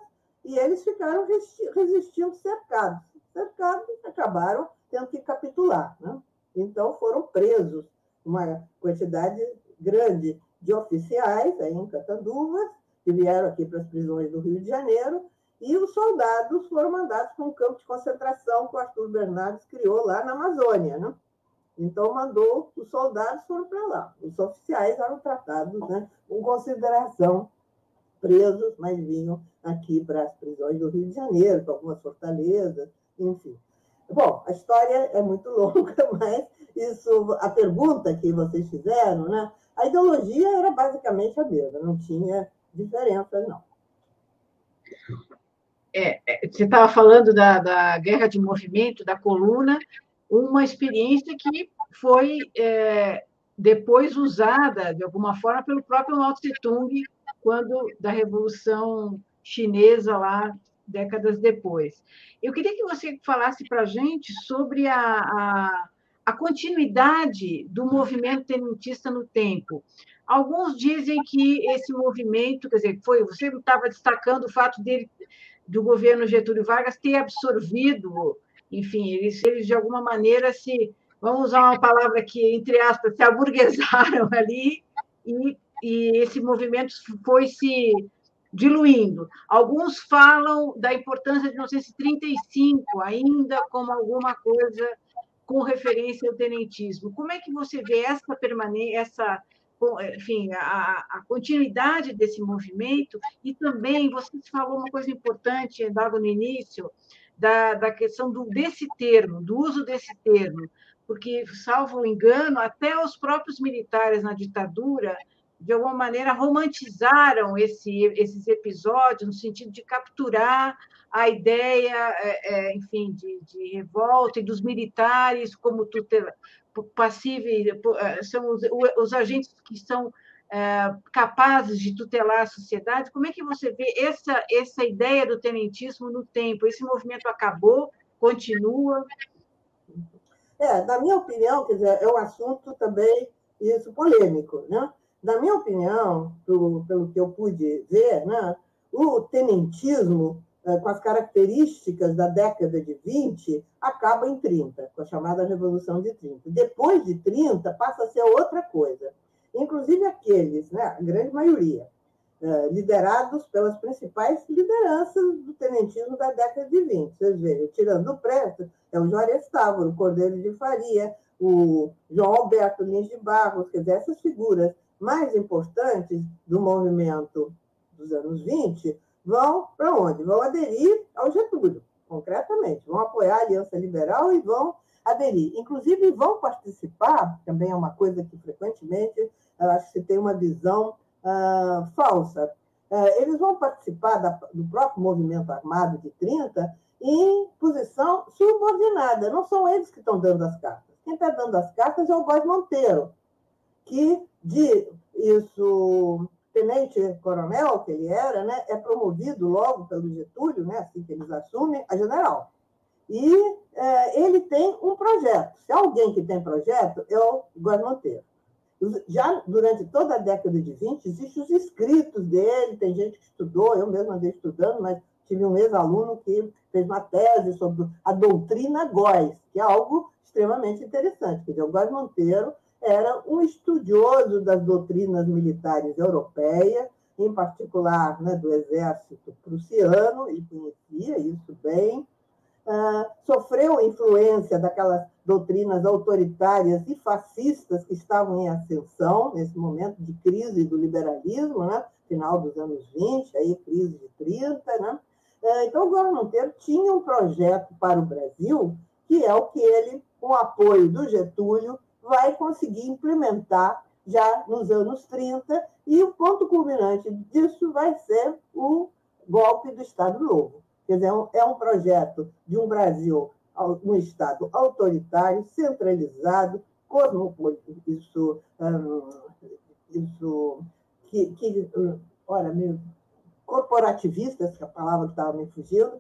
[0.44, 1.28] e eles ficaram
[1.76, 3.00] resistindo cercados.
[3.34, 5.96] Cercados acabaram tendo que capitular.
[6.00, 6.20] Né?
[6.62, 7.86] Então foram presos
[8.26, 9.42] uma quantidade
[9.80, 12.60] grande de oficiais aí em Catanduva
[13.04, 15.26] que vieram aqui para as prisões do Rio de Janeiro,
[15.62, 20.06] e os soldados foram mandados para um campo de concentração que o Arthur Bernardes criou
[20.06, 20.98] lá na Amazônia.
[20.98, 21.14] Né?
[21.78, 24.16] Então, mandou, os soldados foram para lá.
[24.22, 27.50] Os oficiais eram tratados né, com consideração,
[28.22, 33.58] presos, mas vinham aqui para as prisões do Rio de Janeiro, para algumas fortalezas, enfim.
[34.10, 36.46] Bom, a história é muito longa, mas
[36.76, 39.52] isso, a pergunta que vocês fizeram, né?
[39.76, 43.64] A ideologia era basicamente a mesma, não tinha diferença, não.
[45.94, 49.80] É, é você estava falando da, da guerra de movimento, da coluna,
[50.30, 53.26] uma experiência que foi é,
[53.58, 57.04] depois usada, de alguma forma, pelo próprio Mao Tse-tung,
[57.42, 60.56] quando da Revolução Chinesa, lá,
[60.90, 62.04] décadas depois.
[62.42, 65.90] Eu queria que você falasse para a gente sobre a, a,
[66.26, 69.84] a continuidade do movimento tenentista no tempo.
[70.26, 75.10] Alguns dizem que esse movimento, quer dizer, foi, você estava destacando o fato dele,
[75.68, 78.38] do governo Getúlio Vargas ter absorvido,
[78.72, 83.24] enfim, eles, eles de alguma maneira se, vamos usar uma palavra aqui, entre aspas, se
[83.24, 84.84] aburguesaram ali
[85.26, 87.92] e, e esse movimento foi se
[88.52, 89.28] diluindo.
[89.48, 94.88] Alguns falam da importância de 1935 ainda como alguma coisa
[95.46, 97.14] com referência ao tenentismo.
[97.14, 99.44] Como é que você vê essa permanência, essa
[100.14, 106.26] enfim, a, a, continuidade desse movimento e também você falou uma coisa importante logo no
[106.26, 106.92] início
[107.38, 110.70] da, da questão do desse termo, do uso desse termo,
[111.08, 115.18] porque salvo engano até os próprios militares na ditadura
[115.60, 120.78] de alguma maneira romantizaram esse, esses episódios no sentido de capturar
[121.12, 126.34] a ideia, é, enfim, de, de, revolta e dos militares como tutela,
[126.96, 128.62] passíveis, eh, são os,
[128.98, 130.14] os agentes que são
[130.52, 133.12] é, capazes de tutelar a sociedade.
[133.12, 136.66] Como é que você vê essa, essa ideia do tenentismo no tempo?
[136.68, 139.06] Esse movimento acabou, continua?
[140.60, 143.30] É, na minha opinião, quer dizer, é um assunto também
[143.60, 144.92] isso polêmico, né?
[145.22, 148.56] Na minha opinião, pelo, pelo que eu pude ver, né,
[148.92, 155.06] o tenentismo eh, com as características da década de 20, acaba em 30, com a
[155.06, 156.42] chamada Revolução de 30.
[156.46, 159.12] Depois de 30, passa a ser outra coisa.
[159.54, 161.88] Inclusive aqueles, né, a grande maioria,
[162.42, 167.18] eh, liderados pelas principais lideranças do tenentismo da década de 20.
[167.18, 172.36] Vocês veem, tirando o Preto, é o Juarez Távora, o Cordeiro de Faria, o João
[172.36, 177.54] Alberto Lins de Barros, quer dizer, essas figuras mais importantes do movimento
[177.94, 180.24] dos anos 20 vão para onde?
[180.24, 182.84] Vão aderir ao Getúlio, concretamente.
[182.86, 184.76] Vão apoiar a Aliança Liberal e vão
[185.06, 185.54] aderir.
[185.56, 190.96] Inclusive, vão participar, também é uma coisa que frequentemente acho que se tem uma visão
[191.24, 192.52] uh, falsa.
[192.90, 199.30] Uh, eles vão participar da, do próprio movimento armado de 30 em posição subordinada.
[199.30, 200.96] Não são eles que estão dando as cartas.
[201.04, 203.14] Quem está dando as cartas é o Góes Monteiro,
[203.86, 211.04] que de isso tenente-coronel que ele era, né, é promovido logo pelo Getúlio, né, assim
[211.04, 212.52] que eles assumem, a general.
[213.10, 213.36] E
[213.76, 215.58] é, ele tem um projeto.
[215.66, 218.24] Se alguém que tem projeto, é o Góes Monteiro.
[219.08, 223.76] Já durante toda a década de 20, existem os escritos dele, tem gente que estudou,
[223.76, 228.86] eu mesmo andei estudando, mas tive um ex-aluno que fez uma tese sobre a doutrina
[228.86, 231.44] Góes, que é algo extremamente interessante.
[231.46, 238.36] Quer dizer, o Góes Monteiro era um estudioso das doutrinas militares europeias, em particular né,
[238.36, 242.08] do exército prussiano, e conhecia isso bem.
[242.66, 250.14] Uh, sofreu influência daquelas doutrinas autoritárias e fascistas que estavam em ascensão nesse momento de
[250.14, 251.84] crise do liberalismo, né?
[252.08, 254.62] final dos anos 20, aí crise de 30.
[254.80, 255.00] Né?
[255.42, 258.76] Uh, então, o Góes Monteiro tinha um projeto para o Brasil,
[259.08, 265.06] que é o que ele, com apoio do Getúlio, vai conseguir implementar já nos anos
[265.06, 268.90] 30, e o ponto culminante disso vai ser o
[269.28, 270.64] golpe do Estado Novo.
[270.88, 273.30] Quer dizer, é um é projeto de um Brasil,
[273.84, 278.42] um Estado autoritário, centralizado, cosmopolita, isso,
[279.92, 280.64] isso
[281.06, 281.70] que, que
[282.28, 282.80] ora, meu,
[283.50, 286.00] corporativista, essa é a palavra que estava me fugindo,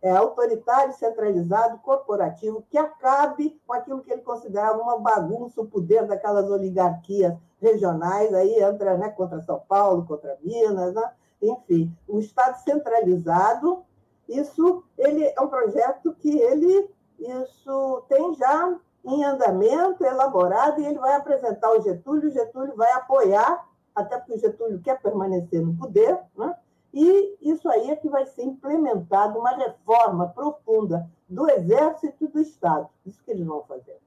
[0.00, 6.06] é autoritário, centralizado, corporativo, que acabe com aquilo que ele considerava uma bagunça, o poder
[6.06, 11.12] daquelas oligarquias regionais, aí entra né, contra São Paulo, contra Minas, né?
[11.42, 13.84] enfim, o Estado centralizado,
[14.26, 16.88] isso ele é um projeto que ele
[17.18, 22.90] isso tem já em andamento, elaborado, e ele vai apresentar o Getúlio, o Getúlio vai
[22.92, 26.54] apoiar, até porque o Getúlio quer permanecer no poder, né?
[26.98, 32.40] E isso aí é que vai ser implementado uma reforma profunda do Exército e do
[32.40, 32.88] Estado.
[33.04, 33.98] Isso que eles vão fazer.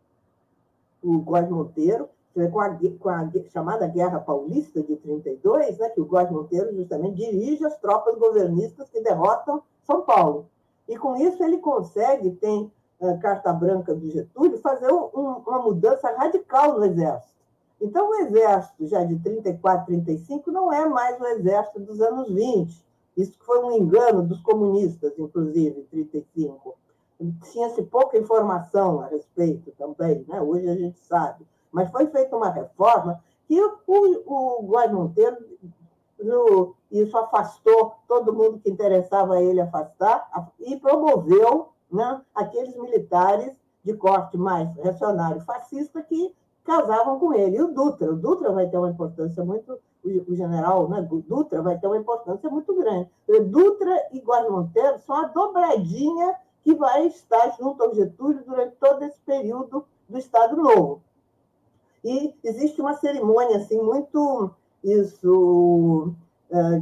[1.04, 2.10] O Góes Monteiro,
[2.52, 7.18] com a, com a, chamada Guerra Paulista de 32, né, que o Góes Monteiro justamente
[7.18, 10.48] dirige as tropas governistas que derrotam São Paulo.
[10.88, 16.10] E com isso ele consegue, tem a carta branca do Getúlio, fazer um, uma mudança
[16.18, 17.39] radical no Exército.
[17.82, 22.86] Então, o Exército, já de 34, 35, não é mais o Exército dos anos 20.
[23.16, 26.78] Isso foi um engano dos comunistas, inclusive, em 35.
[27.52, 30.42] Tinha-se pouca informação a respeito também, né?
[30.42, 31.46] hoje a gente sabe.
[31.72, 35.38] Mas foi feita uma reforma que o, o, o Monteiro
[36.92, 43.94] isso afastou todo mundo que interessava a ele afastar e promoveu né, aqueles militares de
[43.94, 46.34] corte mais reacionário fascista que
[46.70, 47.58] casavam com ele.
[47.58, 51.80] E o Dutra, o Dutra vai ter uma importância muito, o general né, Dutra vai
[51.80, 53.10] ter uma importância muito grande.
[53.48, 59.04] Dutra e Guarda Monteiro são a dobradinha que vai estar junto ao Getúlio durante todo
[59.04, 61.02] esse período do Estado Novo.
[62.04, 64.52] E existe uma cerimônia assim muito
[64.84, 66.14] isso
[66.52, 66.82] é,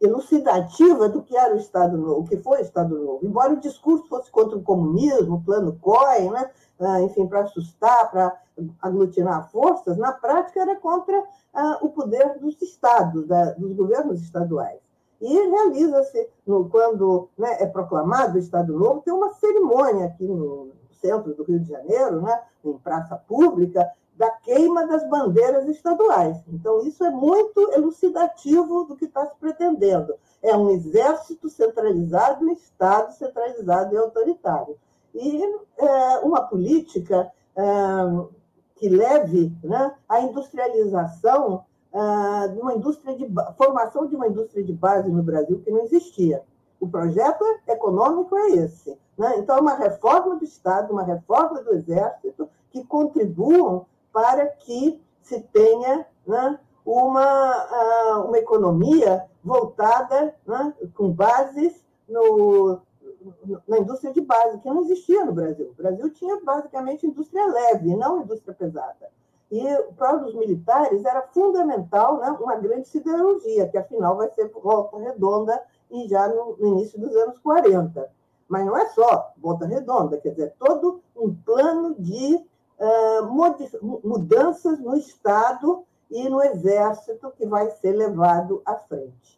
[0.00, 3.20] elucidativa do que era o Estado Novo, o que foi o Estado Novo.
[3.22, 6.50] Embora o discurso fosse contra o comunismo, o plano COI, né?
[6.78, 8.40] Ah, enfim, para assustar, para
[8.80, 11.22] aglutinar forças, na prática era contra
[11.54, 14.80] ah, o poder dos estados, dos governos estaduais.
[15.20, 16.28] E realiza-se,
[16.70, 21.58] quando né, é proclamado o Estado Novo, tem uma cerimônia aqui no centro do Rio
[21.60, 26.36] de Janeiro, né, em praça pública, da queima das bandeiras estaduais.
[26.48, 30.14] Então, isso é muito elucidativo do que está se pretendendo.
[30.42, 34.76] É um exército centralizado, um Estado centralizado e autoritário.
[35.14, 35.42] E
[35.78, 37.62] é, uma política é,
[38.78, 43.26] que leve né, à industrialização é, de uma indústria de
[43.56, 46.42] formação de uma indústria de base no Brasil que não existia.
[46.80, 48.96] O projeto econômico é esse.
[49.16, 49.38] Né?
[49.38, 55.40] Então, é uma reforma do Estado, uma reforma do Exército que contribuam para que se
[55.40, 62.80] tenha né, uma, uma economia voltada né, com bases no,
[63.66, 65.70] na indústria de base, que não existia no Brasil.
[65.70, 69.10] O Brasil tinha basicamente indústria leve, não indústria pesada.
[69.50, 69.64] E
[69.96, 75.62] para os militares era fundamental né, uma grande siderurgia, que afinal vai ser volta redonda
[75.90, 78.10] e já no, no início dos anos 40.
[78.46, 82.40] Mas não é só volta redonda, quer dizer, todo um plano de
[84.02, 89.37] mudanças no Estado e no Exército que vai ser levado à frente.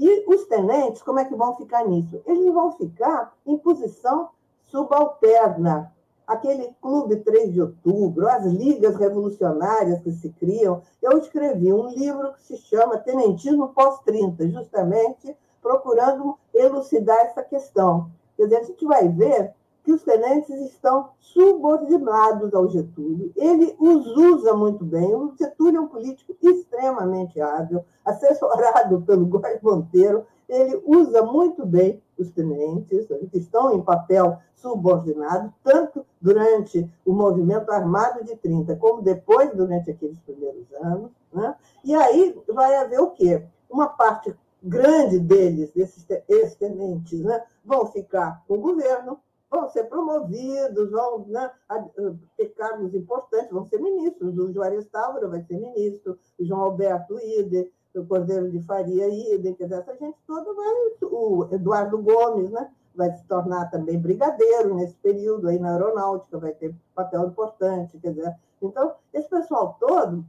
[0.00, 2.22] E os tenentes, como é que vão ficar nisso?
[2.24, 4.28] Eles vão ficar em posição
[4.62, 5.92] subalterna.
[6.24, 10.82] Aquele Clube 3 de Outubro, as ligas revolucionárias que se criam.
[11.02, 18.08] Eu escrevi um livro que se chama Tenentismo Pós-30, justamente procurando elucidar essa questão.
[18.36, 19.52] Quer dizer, a gente vai ver
[19.88, 23.32] que os tenentes estão subordinados ao Getúlio.
[23.34, 25.14] Ele os usa muito bem.
[25.14, 30.26] O Getúlio é um político extremamente hábil, assessorado pelo Góes Monteiro.
[30.46, 37.72] Ele usa muito bem os tenentes, que estão em papel subordinado, tanto durante o movimento
[37.72, 41.10] armado de 30, como depois, durante aqueles primeiros anos.
[41.32, 41.54] Né?
[41.82, 43.42] E aí vai haver o quê?
[43.70, 49.18] Uma parte grande deles, desses ex-tenentes, né, vão ficar com o governo,
[49.50, 51.50] vão ser promovidos, vão né,
[52.36, 54.38] ter cargos importantes, vão ser ministros.
[54.38, 59.54] O Juarez Távora vai ser ministro, o João Alberto Ide, o Cordeiro de Faria Ide,
[59.54, 60.74] quer dizer, essa gente toda vai.
[61.02, 62.70] O Eduardo Gomes, né?
[62.94, 68.12] Vai se tornar também brigadeiro nesse período aí na aeronáutica, vai ter papel importante, quer
[68.12, 68.34] dizer.
[68.60, 70.24] Então, esse pessoal todo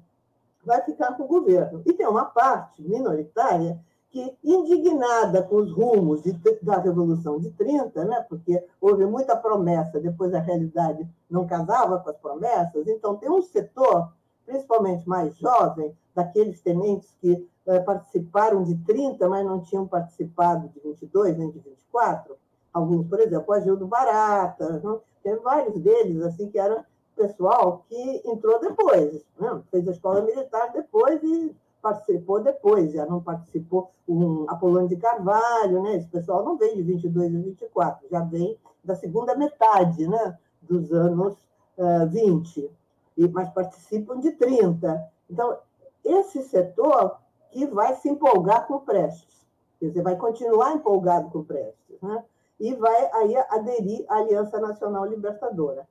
[0.63, 1.81] vai ficar com o governo.
[1.85, 3.79] E tem uma parte minoritária
[4.11, 9.99] que, indignada com os rumos de, da Revolução de 30, né, porque houve muita promessa,
[9.99, 14.11] depois a realidade não casava com as promessas, então tem um setor,
[14.45, 20.79] principalmente mais jovem, daqueles tenentes que eh, participaram de 30, mas não tinham participado de
[20.79, 22.35] 22 nem de 24,
[22.73, 24.81] alguns, por exemplo, o Agildo Barata,
[25.23, 26.83] tem vários deles assim que eram
[27.15, 29.61] pessoal que entrou depois, né?
[29.69, 35.83] fez a escola militar depois e participou depois, já não participou um Apolônio de Carvalho,
[35.83, 35.95] né?
[35.95, 40.37] Esse pessoal não vem de 22 a 24, já vem da segunda metade, né?
[40.61, 41.33] Dos anos
[41.77, 42.69] uh, 20,
[43.17, 45.09] e, mas participam de 30.
[45.29, 45.57] Então,
[46.03, 47.17] esse setor
[47.51, 49.47] que vai se empolgar com o Prestes,
[49.79, 52.23] quer dizer, vai continuar empolgado com o Prestes, né?
[52.59, 55.87] E vai aí aderir à Aliança Nacional Libertadora.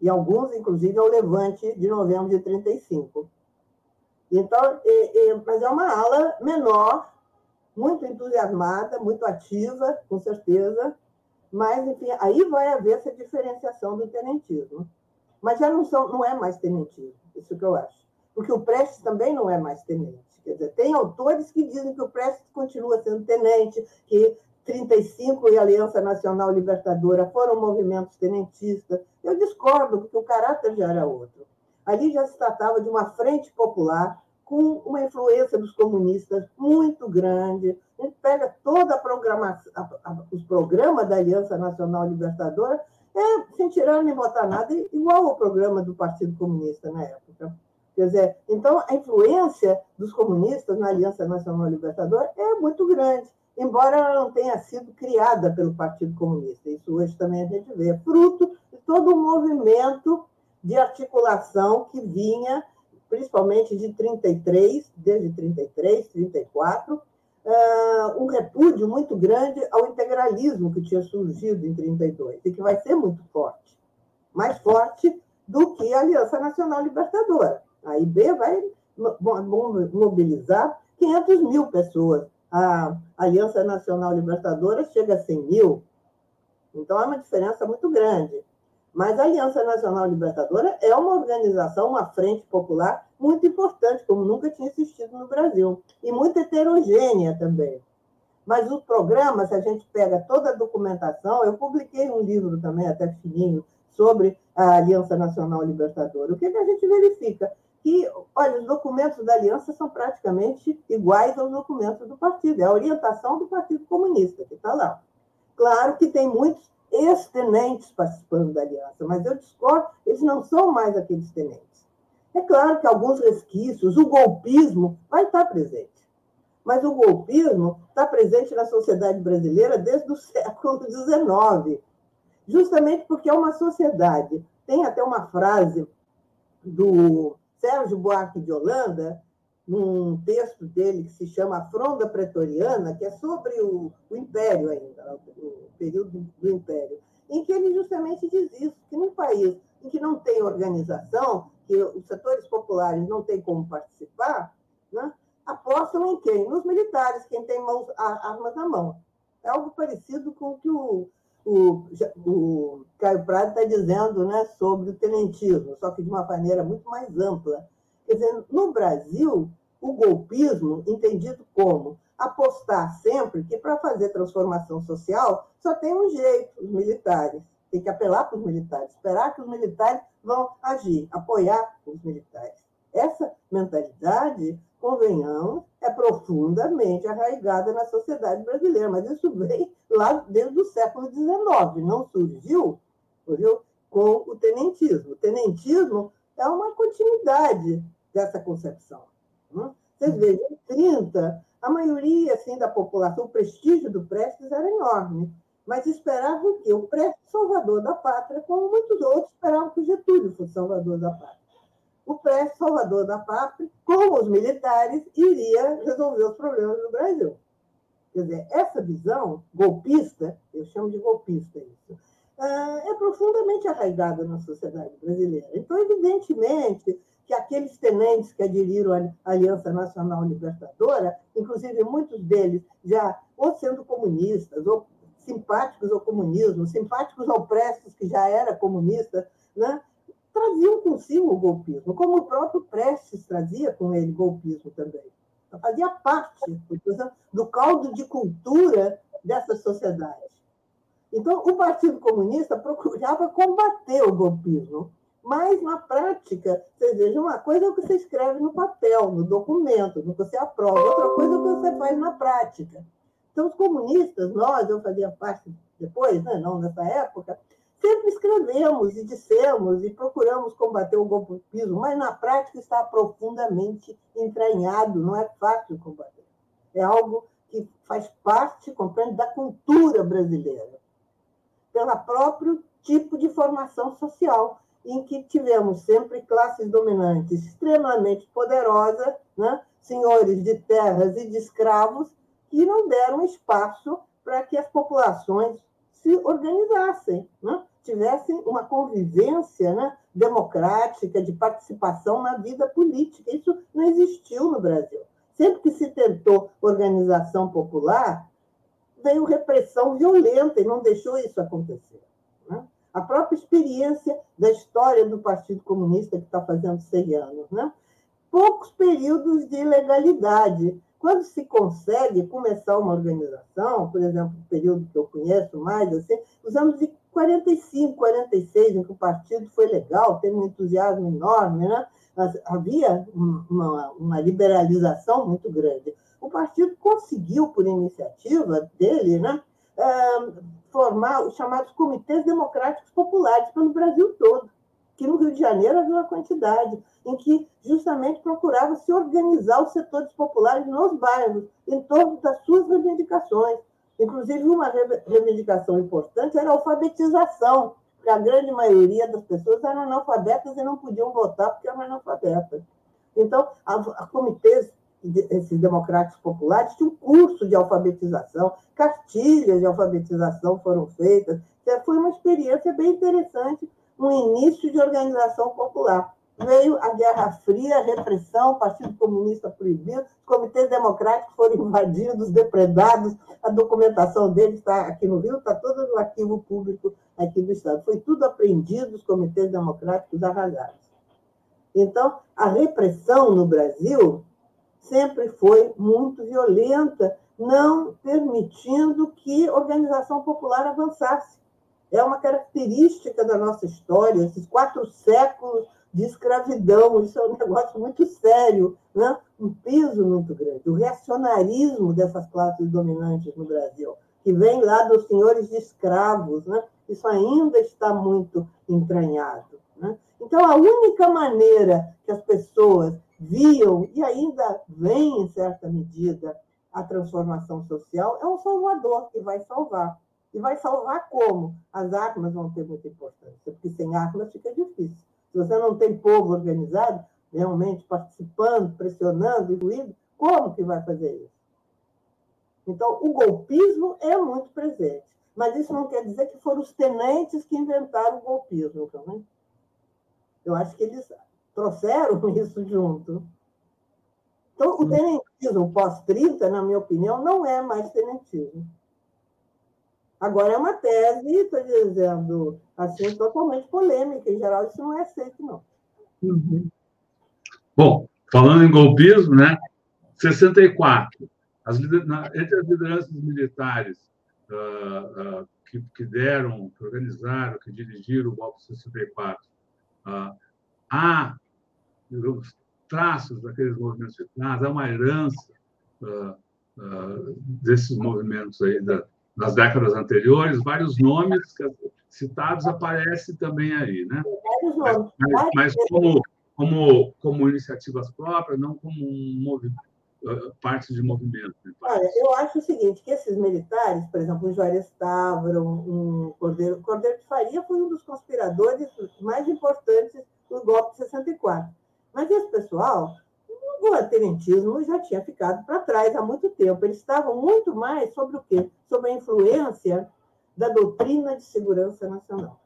[0.00, 3.28] E alguns, inclusive, ao Levante de novembro de 35.
[4.36, 7.12] Então, é, é, mas é uma ala menor,
[7.76, 10.96] muito entusiasmada, muito ativa, com certeza,
[11.52, 14.88] mas, enfim, aí vai haver essa diferenciação do tenentismo.
[15.40, 18.04] Mas já não, são, não é mais tenentismo, isso que eu acho.
[18.34, 20.18] Porque o Prestes também não é mais tenente.
[20.42, 25.58] Quer dizer, tem autores que dizem que o Prestes continua sendo tenente, que 35 e
[25.58, 29.00] a Aliança Nacional Libertadora foram movimentos tenentistas.
[29.22, 31.46] Eu discordo, porque o caráter já era outro.
[31.86, 37.78] Ali já se tratava de uma frente popular com uma influência dos comunistas muito grande.
[37.98, 39.72] A gente pega toda a programação,
[40.30, 42.80] os programas da Aliança Nacional Libertadora,
[43.14, 47.56] é, sem tirar nem botar nada, igual ao programa do Partido Comunista na época.
[47.94, 53.96] Quer dizer, então, a influência dos comunistas na Aliança Nacional Libertadora é muito grande, embora
[53.96, 56.68] ela não tenha sido criada pelo Partido Comunista.
[56.68, 57.90] Isso hoje também a gente vê.
[57.90, 60.24] É fruto de todo um movimento
[60.62, 62.64] de articulação que vinha
[63.08, 71.02] principalmente de 33, desde 33, 34, uh, um repúdio muito grande ao integralismo que tinha
[71.02, 73.78] surgido em 32 e que vai ser muito forte,
[74.32, 77.62] mais forte do que a Aliança Nacional Libertadora.
[77.84, 78.62] A IB vai
[79.92, 82.26] mobilizar 500 mil pessoas.
[82.50, 85.82] A Aliança Nacional Libertadora chega a 100 mil.
[86.74, 88.42] Então, é uma diferença muito grande.
[88.94, 94.48] Mas a Aliança Nacional Libertadora é uma organização, uma frente popular muito importante, como nunca
[94.50, 97.82] tinha existido no Brasil, e muito heterogênea também.
[98.46, 102.86] Mas os programas, se a gente pega toda a documentação, eu publiquei um livro também,
[102.86, 106.32] até fininho, sobre a Aliança Nacional Libertadora.
[106.32, 107.52] O que, que a gente verifica?
[107.82, 112.72] Que, olha, os documentos da Aliança são praticamente iguais aos documentos do partido, é a
[112.72, 115.02] orientação do Partido Comunista que está lá.
[115.56, 120.96] Claro que tem muitos ex-tenentes participando da aliança, mas eu discordo, eles não são mais
[120.96, 121.84] aqueles tenentes.
[122.34, 125.90] É claro que alguns resquícios, o golpismo vai estar presente,
[126.64, 131.80] mas o golpismo está presente na sociedade brasileira desde o século XIX,
[132.48, 134.44] justamente porque é uma sociedade.
[134.66, 135.86] Tem até uma frase
[136.62, 139.22] do Sérgio Buarque de Holanda,
[139.66, 145.18] num texto dele que se chama Fronda Pretoriana, que é sobre o, o Império ainda,
[145.38, 146.98] o período do Império,
[147.30, 151.76] em que ele justamente diz isso, que num país em que não tem organização, que
[151.76, 154.54] os setores populares não têm como participar,
[154.92, 155.12] né,
[155.46, 156.48] apostam em quem?
[156.48, 158.96] Nos militares, quem tem mãos, armas na mão.
[159.42, 161.08] É algo parecido com o que o,
[161.44, 161.86] o,
[162.26, 166.88] o Caio Prado está dizendo né, sobre o tenentismo, só que de uma maneira muito
[166.88, 167.66] mais ampla
[168.06, 169.50] Quer dizer, no Brasil,
[169.80, 176.50] o golpismo, entendido como apostar sempre que para fazer transformação social só tem um jeito,
[176.62, 177.42] os militares.
[177.70, 182.62] Tem que apelar para os militares, esperar que os militares vão agir, apoiar os militares.
[182.92, 190.64] Essa mentalidade, convenhamos, é profundamente arraigada na sociedade brasileira, mas isso vem lá desde o
[190.66, 192.78] século XIX, não surgiu,
[193.24, 193.60] surgiu
[193.90, 195.12] com o tenentismo.
[195.12, 197.82] O tenentismo é uma continuidade
[198.12, 199.02] dessa concepção.
[199.50, 199.70] Né?
[199.98, 205.32] Vocês vejam, em 30, a maioria assim, da população, o prestígio do Prestes era enorme,
[205.66, 210.34] mas esperavam que o Prestes salvador da pátria, como muitos outros esperavam que o Getúlio
[210.34, 211.38] fosse salvador da pátria.
[212.04, 217.36] O Prestes salvador da pátria, como os militares, iria resolver os problemas do Brasil.
[218.12, 221.98] Quer dizer, essa visão golpista, eu chamo de golpista isso,
[222.38, 225.48] é profundamente arraigada na sociedade brasileira.
[225.54, 228.92] Então, evidentemente, que aqueles tenentes que aderiram
[229.24, 234.86] à Aliança Nacional Libertadora, inclusive muitos deles já ou sendo comunistas, ou
[235.18, 239.80] simpáticos ao comunismo, simpáticos ao Prestes, que já era comunista, né?
[240.32, 245.04] traziam consigo o golpismo, como o próprio Prestes trazia com ele golpismo também.
[245.62, 246.40] fazia parte
[247.32, 250.33] do caldo de cultura dessa sociedade.
[251.14, 254.90] Então, o Partido Comunista procurava combater o golpismo,
[255.22, 259.22] mas, na prática, vocês vejam, uma coisa é o que você escreve no papel, no
[259.22, 262.84] documento, no que você aprova, outra coisa é o que você faz na prática.
[263.30, 267.38] Então, os comunistas, nós, eu fazia parte depois, né, não nessa época,
[267.80, 274.98] sempre escrevemos e dissemos e procuramos combater o golpismo, mas na prática está profundamente entranhado,
[274.98, 276.24] não é fácil combater.
[276.74, 280.82] É algo que faz parte, compreende, da cultura brasileira,
[281.74, 289.60] pelo próprio tipo de formação social, em que tivemos sempre classes dominantes extremamente poderosas, né?
[289.80, 292.08] senhores de terras e de escravos,
[292.48, 295.58] que não deram espaço para que as populações
[295.90, 297.62] se organizassem, né?
[297.82, 299.96] tivessem uma convivência né?
[300.14, 303.34] democrática, de participação na vida política.
[303.34, 305.00] Isso não existiu no Brasil.
[305.34, 308.30] Sempre que se tentou organização popular,
[309.04, 312.02] veio repressão violenta e não deixou isso acontecer.
[312.48, 312.64] Né?
[312.92, 317.50] A própria experiência da história do Partido Comunista, que está fazendo 100 anos.
[317.50, 317.70] Né?
[318.30, 320.80] Poucos períodos de ilegalidade.
[320.98, 326.18] Quando se consegue começar uma organização, por exemplo, o período que eu conheço mais, assim,
[326.42, 331.68] os anos de 45, 46, em que o partido foi legal, teve um entusiasmo enorme,
[331.68, 331.86] né?
[332.46, 335.94] havia uma, uma liberalização muito grande.
[336.24, 339.42] O partido conseguiu, por iniciativa dele, né,
[340.70, 344.48] formar os chamados comitês democráticos populares pelo Brasil todo,
[344.96, 349.72] que no Rio de Janeiro havia uma quantidade, em que justamente procurava se organizar os
[349.72, 353.58] setores populares nos bairros, em torno das suas reivindicações.
[354.00, 354.72] Inclusive, uma
[355.06, 360.78] reivindicação importante era a alfabetização, porque a grande maioria das pessoas eram analfabetas e não
[360.78, 362.62] podiam votar porque eram analfabetas.
[363.14, 364.72] Então, a comitês
[365.30, 371.40] esses democráticos populares tinham um curso de alfabetização, cartilhas de alfabetização foram feitas.
[371.84, 376.14] Foi uma experiência bem interessante, um início de organização popular.
[376.36, 382.30] Veio a Guerra Fria, a repressão, o Partido Comunista proibido, os comitês democráticos foram invadidos,
[382.30, 387.52] depredados, a documentação deles está aqui no Rio, está toda no arquivo público aqui do
[387.52, 387.84] Estado.
[387.84, 390.84] Foi tudo apreendido, os comitês democráticos arrasados.
[391.74, 394.24] Então, a repressão no Brasil
[394.84, 401.38] sempre foi muito violenta, não permitindo que organização popular avançasse.
[401.90, 407.02] É uma característica da nossa história, esses quatro séculos de escravidão.
[407.02, 409.16] Isso é um negócio muito sério, né?
[409.38, 410.68] um peso muito grande.
[410.68, 416.62] O reacionarismo dessas classes dominantes no Brasil, que vem lá dos senhores de escravos, né?
[416.88, 419.58] isso ainda está muito entranhado.
[419.76, 419.96] Né?
[420.20, 426.38] Então, a única maneira que as pessoas viam, e ainda vem, em certa medida,
[426.72, 429.98] a transformação social, é um salvador que vai salvar.
[430.32, 431.54] E vai salvar como?
[431.72, 435.04] As armas vão ter muita importância, porque sem armas fica difícil.
[435.30, 441.34] Se você não tem povo organizado, realmente participando, pressionando, incluindo, como que vai fazer isso?
[442.66, 445.04] Então, o golpismo é muito presente.
[445.36, 449.18] Mas isso não quer dizer que foram os tenentes que inventaram o golpismo também.
[449.18, 449.24] Né?
[450.44, 451.12] Eu acho que eles
[451.54, 453.22] trouxeram isso junto.
[454.54, 458.66] Então, o tenentismo pós-30, na minha opinião, não é mais tenentismo.
[460.20, 464.30] Agora é uma tese, estou dizendo, assim, totalmente polêmica.
[464.30, 465.62] Em geral, isso não é aceito, não.
[466.22, 466.68] Uhum.
[467.76, 469.58] Bom, falando em golpismo, né?
[470.16, 471.28] 64.
[471.64, 473.98] As, entre as lideranças militares
[474.50, 479.42] uh, uh, que, que, deram, que organizaram, que dirigiram o golpe de 64,
[480.06, 480.36] uh,
[480.88, 481.36] há
[482.14, 482.54] digamos,
[482.88, 485.52] traços daqueles movimentos de trás, há uma herança
[487.62, 489.04] desses movimentos aí da,
[489.36, 491.54] nas décadas anteriores, vários nomes
[492.08, 494.22] citados aparecem também aí, né?
[494.76, 496.22] Mas, mas, mas como,
[496.56, 499.76] como, como iniciativas próprias, não como um movimento
[500.60, 501.54] parte de movimento.
[501.64, 501.72] Né?
[501.82, 506.80] Olha, eu acho o seguinte, que esses militares, por exemplo, o Juarez Távora, um, Cordeiro,
[506.80, 508.88] Cordeiro de Faria foi um dos conspiradores
[509.20, 511.70] mais importantes do golpe de 64.
[512.14, 513.16] Mas esse pessoal
[513.90, 516.84] o tenentismo já tinha ficado para trás há muito tempo.
[516.84, 518.70] Eles estavam muito mais sobre o quê?
[518.88, 520.08] Sobre a influência
[520.56, 522.60] da doutrina de segurança nacional.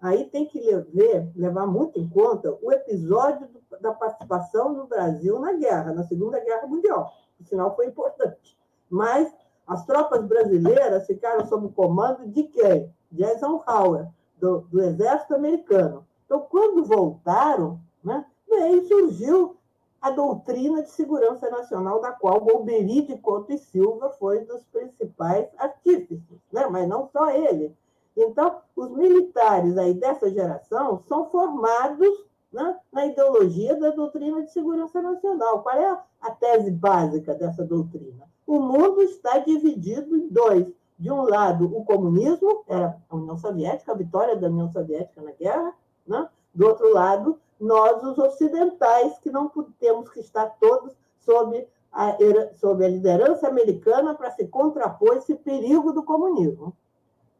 [0.00, 0.60] Aí tem que
[0.92, 3.48] ver, levar muito em conta o episódio
[3.80, 7.12] da participação do Brasil na guerra, na Segunda Guerra Mundial.
[7.40, 8.58] O sinal foi importante.
[8.90, 9.32] Mas
[9.66, 12.92] as tropas brasileiras ficaram sob o comando de quem?
[13.10, 14.08] De Eisenhower,
[14.38, 16.04] do, do exército americano.
[16.26, 18.24] Então, quando voltaram, né,
[18.54, 19.56] aí surgiu
[20.00, 24.64] a doutrina de segurança nacional, da qual Golbery de Couto e Silva foi um dos
[24.64, 26.66] principais artífices, né?
[26.68, 27.72] mas não só ele.
[28.16, 32.12] Então, os militares aí dessa geração são formados
[32.52, 35.62] né, na ideologia da doutrina de segurança nacional.
[35.62, 38.28] Qual é a tese básica dessa doutrina?
[38.46, 40.66] O mundo está dividido em dois.
[40.98, 45.32] De um lado, o comunismo, era a União Soviética, a vitória da União Soviética na
[45.32, 45.72] guerra,
[46.06, 46.28] né?
[46.54, 52.16] do outro lado, nós, os ocidentais, que não temos que estar todos sob a,
[52.54, 56.76] sob a liderança americana para se contrapor esse perigo do comunismo.